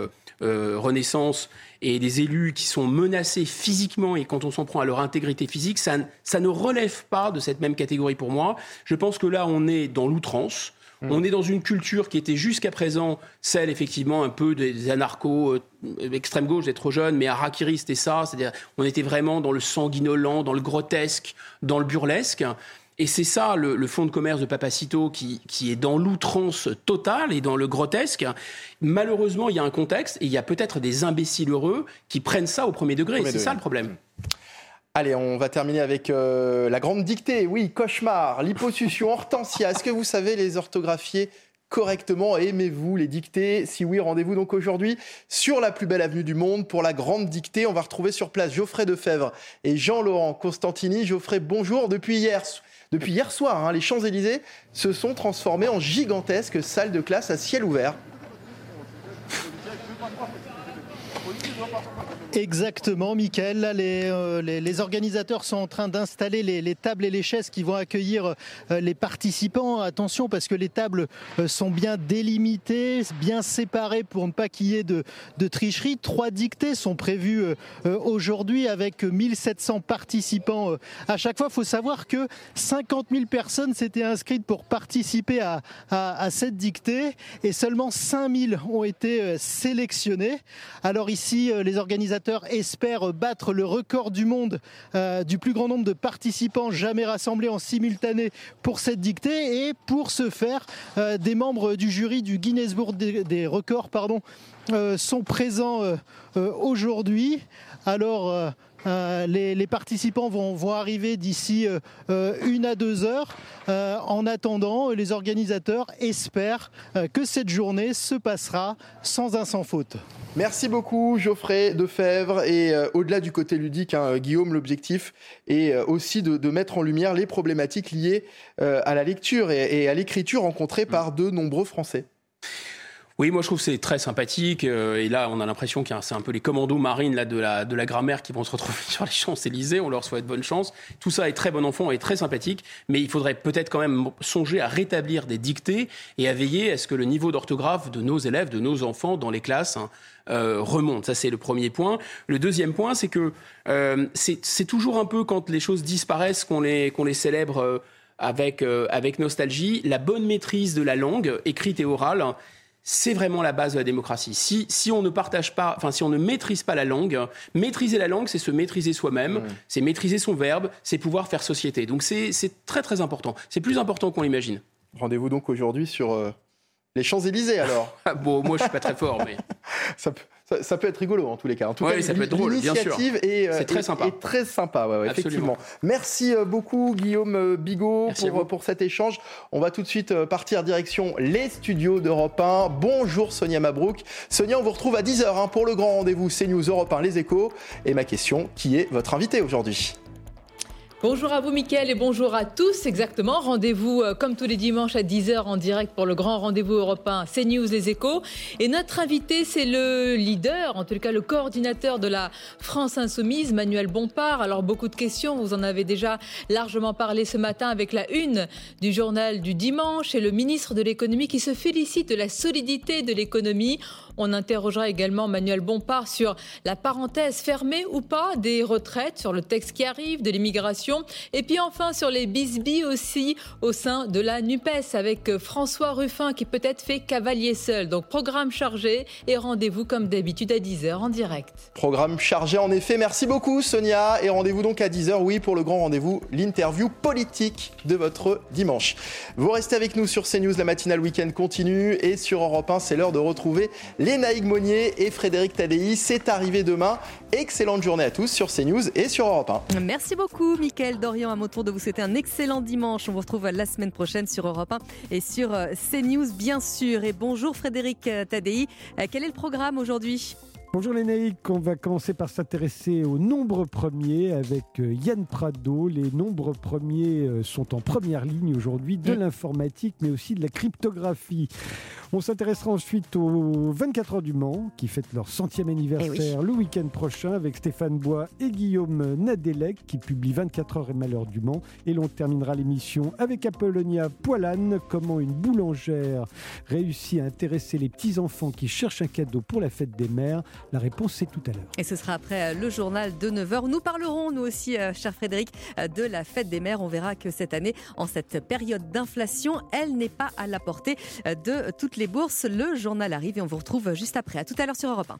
[0.41, 1.49] Renaissance
[1.81, 5.47] et des élus qui sont menacés physiquement et quand on s'en prend à leur intégrité
[5.47, 8.55] physique, ça, ça ne relève pas de cette même catégorie pour moi.
[8.85, 10.73] Je pense que là, on est dans l'outrance.
[11.01, 11.11] Hmm.
[11.11, 15.53] On est dans une culture qui était jusqu'à présent celle, effectivement, un peu des anarchos,
[15.53, 18.23] euh, extrême gauche, d'être trop jeune, mais Harakiri, c'était ça.
[18.25, 22.43] C'est-à-dire, on était vraiment dans le sanguinolent, dans le grotesque, dans le burlesque.
[22.99, 27.31] Et c'est ça le, fonds de commerce de Papacito qui, qui est dans l'outrance totale
[27.31, 28.25] et dans le grotesque.
[28.81, 32.21] Malheureusement, il y a un contexte et il y a peut-être des imbéciles heureux qui
[32.21, 33.23] prennent ça au premier degré.
[33.25, 33.97] C'est ça le problème.
[34.95, 37.45] Allez, on va terminer avec euh, la grande dictée.
[37.45, 39.69] Oui, cauchemar, liposuction, hortensia.
[39.69, 41.29] Est-ce que vous savez les orthographier
[41.69, 42.35] correctement?
[42.35, 43.67] Aimez-vous les dictées?
[43.67, 44.97] Si oui, rendez-vous donc aujourd'hui
[45.29, 47.67] sur la plus belle avenue du monde pour la grande dictée.
[47.67, 49.33] On va retrouver sur place Geoffrey Defebvre
[49.63, 51.05] et Jean-Laurent Constantini.
[51.05, 51.89] Geoffrey, bonjour.
[51.89, 52.41] Depuis hier,
[52.91, 54.41] depuis hier soir, hein, les Champs-Élysées
[54.73, 57.95] se sont transformés en gigantesques salles de classe à ciel ouvert.
[62.37, 63.63] Exactement, Mickaël.
[63.65, 67.73] Euh, les, les, organisateurs sont en train d'installer les, tables et les chaises qui vont
[67.73, 68.35] accueillir
[68.69, 69.81] euh, les participants.
[69.81, 71.07] Attention, parce que les tables
[71.39, 75.03] euh, sont bien délimitées, bien séparées pour ne pas qu'il y ait de,
[75.39, 75.97] de, tricherie.
[75.97, 80.75] Trois dictées sont prévues aujourd'hui avec 1700 participants
[81.07, 81.47] à chaque fois.
[81.49, 87.51] Il faut savoir que 50 000 personnes s'étaient inscrites pour participer à, cette dictée et
[87.51, 90.37] seulement 5000 ont été sélectionnés.
[90.83, 94.59] Alors ici, les organisateurs espère battre le record du monde
[94.95, 99.67] euh, du plus grand nombre de participants jamais rassemblés en simultané pour cette dictée.
[99.67, 100.65] Et pour ce faire,
[100.97, 104.21] euh, des membres du jury du Guinness Book des, records pardon,
[104.71, 105.81] euh, sont présents
[106.35, 107.39] aujourd'hui.
[107.85, 108.53] Alors,
[108.87, 111.79] euh, les, participants vont, arriver d'ici euh,
[112.09, 113.35] euh, une à deux heures.
[113.67, 116.71] en attendant, les organisateurs espèrent
[117.13, 119.97] que cette journée se passera sans un sans faute.
[120.35, 122.43] Merci beaucoup Geoffrey Defebvre.
[122.43, 125.13] Et au-delà du côté ludique, hein, Guillaume, l'objectif
[125.47, 128.25] est aussi de, mettre en lumière les problématiques liées
[128.59, 132.05] à la lecture et à l'écriture rencontrées par de nombreux Français.
[133.19, 134.63] Oui, moi je trouve que c'est très sympathique.
[134.63, 137.37] Euh, et là, on a l'impression que c'est un peu les commandos marines là, de,
[137.37, 139.79] la, de la grammaire qui vont se retrouver sur les Champs-Élysées.
[139.79, 140.71] On leur souhaite bonne chance.
[140.99, 142.63] Tout ça est très bon enfant et très sympathique.
[142.89, 145.89] Mais il faudrait peut-être quand même songer à rétablir des dictées
[146.19, 149.17] et à veiller à ce que le niveau d'orthographe de nos élèves, de nos enfants
[149.17, 149.89] dans les classes, hein,
[150.29, 151.07] euh, remonte.
[151.07, 151.97] Ça, c'est le premier point.
[152.27, 153.33] Le deuxième point, c'est que
[153.67, 157.81] euh, c'est toujours un peu quand les choses disparaissent qu'on les, qu'on les célèbre
[158.19, 159.81] avec, avec nostalgie.
[159.85, 162.23] La bonne maîtrise de la langue, écrite et orale,
[162.89, 164.33] c'est vraiment la base de la démocratie.
[164.33, 167.19] Si, si on ne partage pas, enfin si on ne maîtrise pas la langue,
[167.53, 171.85] maîtriser la langue, c'est se maîtriser soi-même, c'est maîtriser son verbe, c'est pouvoir faire société.
[171.85, 172.31] Donc c'est
[172.65, 173.35] très très important.
[173.49, 174.61] C'est plus important qu'on l'imagine.
[174.97, 176.31] Rendez-vous donc aujourd'hui sur euh,
[176.97, 177.95] les Champs-Élysées alors.
[178.05, 179.37] Ah, bon, moi je suis pas très fort, mais.
[179.97, 180.21] ça peut
[180.61, 181.67] ça, peut être rigolo en tous les cas.
[181.67, 182.97] En tout cas, ça peut être drôle, bien sûr.
[183.21, 184.09] Et, euh, c'est très sympa.
[184.21, 185.57] très sympa, effectivement.
[185.83, 189.19] Merci euh, beaucoup Guillaume euh, Bigot pour, pour cet échange.
[189.51, 192.69] On va tout de suite partir direction les studios d'Europe 1.
[192.69, 194.03] Bonjour Sonia Mabrouk.
[194.29, 197.17] Sonia, on vous retrouve à 10h hein, pour le grand rendez-vous CNews Europe 1 Les
[197.17, 197.51] Échos.
[197.85, 199.95] Et ma question, qui est votre invité aujourd'hui?
[201.03, 202.87] Bonjour à vous Mickaël et bonjour à tous.
[202.87, 206.73] Exactement, rendez-vous euh, comme tous les dimanches à 10h en direct pour le grand rendez-vous
[206.73, 208.23] européen CNews Les Échos.
[208.59, 213.53] Et notre invité, c'est le leader, en tout cas le coordinateur de la France Insoumise,
[213.53, 214.41] Manuel Bompard.
[214.41, 216.17] Alors beaucoup de questions, vous en avez déjà
[216.49, 218.47] largement parlé ce matin avec la une
[218.81, 223.03] du journal du dimanche et le ministre de l'économie qui se félicite de la solidité
[223.03, 223.79] de l'économie.
[224.17, 229.41] On interrogera également Manuel Bompard sur la parenthèse fermée ou pas des retraites, sur le
[229.41, 231.03] texte qui arrive, de l'immigration.
[231.33, 236.33] Et puis enfin sur les bisbis aussi au sein de la NUPES avec François Ruffin
[236.33, 237.89] qui peut-être fait cavalier seul.
[237.89, 241.71] Donc programme chargé et rendez-vous comme d'habitude à 10h en direct.
[241.75, 242.97] Programme chargé en effet.
[242.97, 244.23] Merci beaucoup Sonia.
[244.23, 248.95] Et rendez-vous donc à 10h, oui, pour le grand rendez-vous, l'interview politique de votre dimanche.
[249.35, 251.93] Vous restez avec nous sur CNews, la matinale week-end continue.
[252.01, 253.69] Et sur Europe 1, c'est l'heure de retrouver
[254.07, 255.97] Lénaïque Monnier et Frédéric Tadei.
[255.97, 256.97] C'est arrivé demain.
[257.33, 259.81] Excellente journée à tous sur CNews et sur Europe 1.
[259.81, 261.29] Merci beaucoup, Mickaël Dorian.
[261.29, 263.09] À mon tour de vous souhaiter un excellent dimanche.
[263.09, 264.77] On vous retrouve la semaine prochaine sur Europe 1
[265.11, 267.03] et sur euh, CNews, bien sûr.
[267.03, 268.67] Et bonjour, Frédéric euh, Tadei.
[268.97, 270.37] Euh, quel est le programme aujourd'hui?
[270.71, 275.87] Bonjour les naïcs, on va commencer par s'intéresser aux nombres premiers avec Yann Prado.
[275.87, 281.47] Les nombres premiers sont en première ligne aujourd'hui de l'informatique mais aussi de la cryptographie.
[282.13, 286.53] On s'intéressera ensuite aux 24 heures du Mans qui fêtent leur centième anniversaire eh le
[286.53, 291.41] week-end prochain avec Stéphane Bois et Guillaume Nadelec qui publient 24 heures et malheur du
[291.41, 291.61] Mans.
[291.85, 296.23] Et l'on terminera l'émission avec Apollonia Poilane, comment une boulangère
[296.67, 300.43] réussit à intéresser les petits-enfants qui cherchent un cadeau pour la fête des mères.
[300.71, 301.67] La réponse, c'est tout à l'heure.
[301.77, 303.67] Et ce sera après euh, le journal de 9h.
[303.67, 306.79] Nous parlerons, nous aussi, euh, cher Frédéric, euh, de la fête des mères.
[306.81, 310.95] On verra que cette année, en cette période d'inflation, elle n'est pas à la portée
[311.25, 312.45] de toutes les bourses.
[312.45, 314.39] Le journal arrive et on vous retrouve juste après.
[314.39, 315.19] À tout à l'heure sur Europe 1.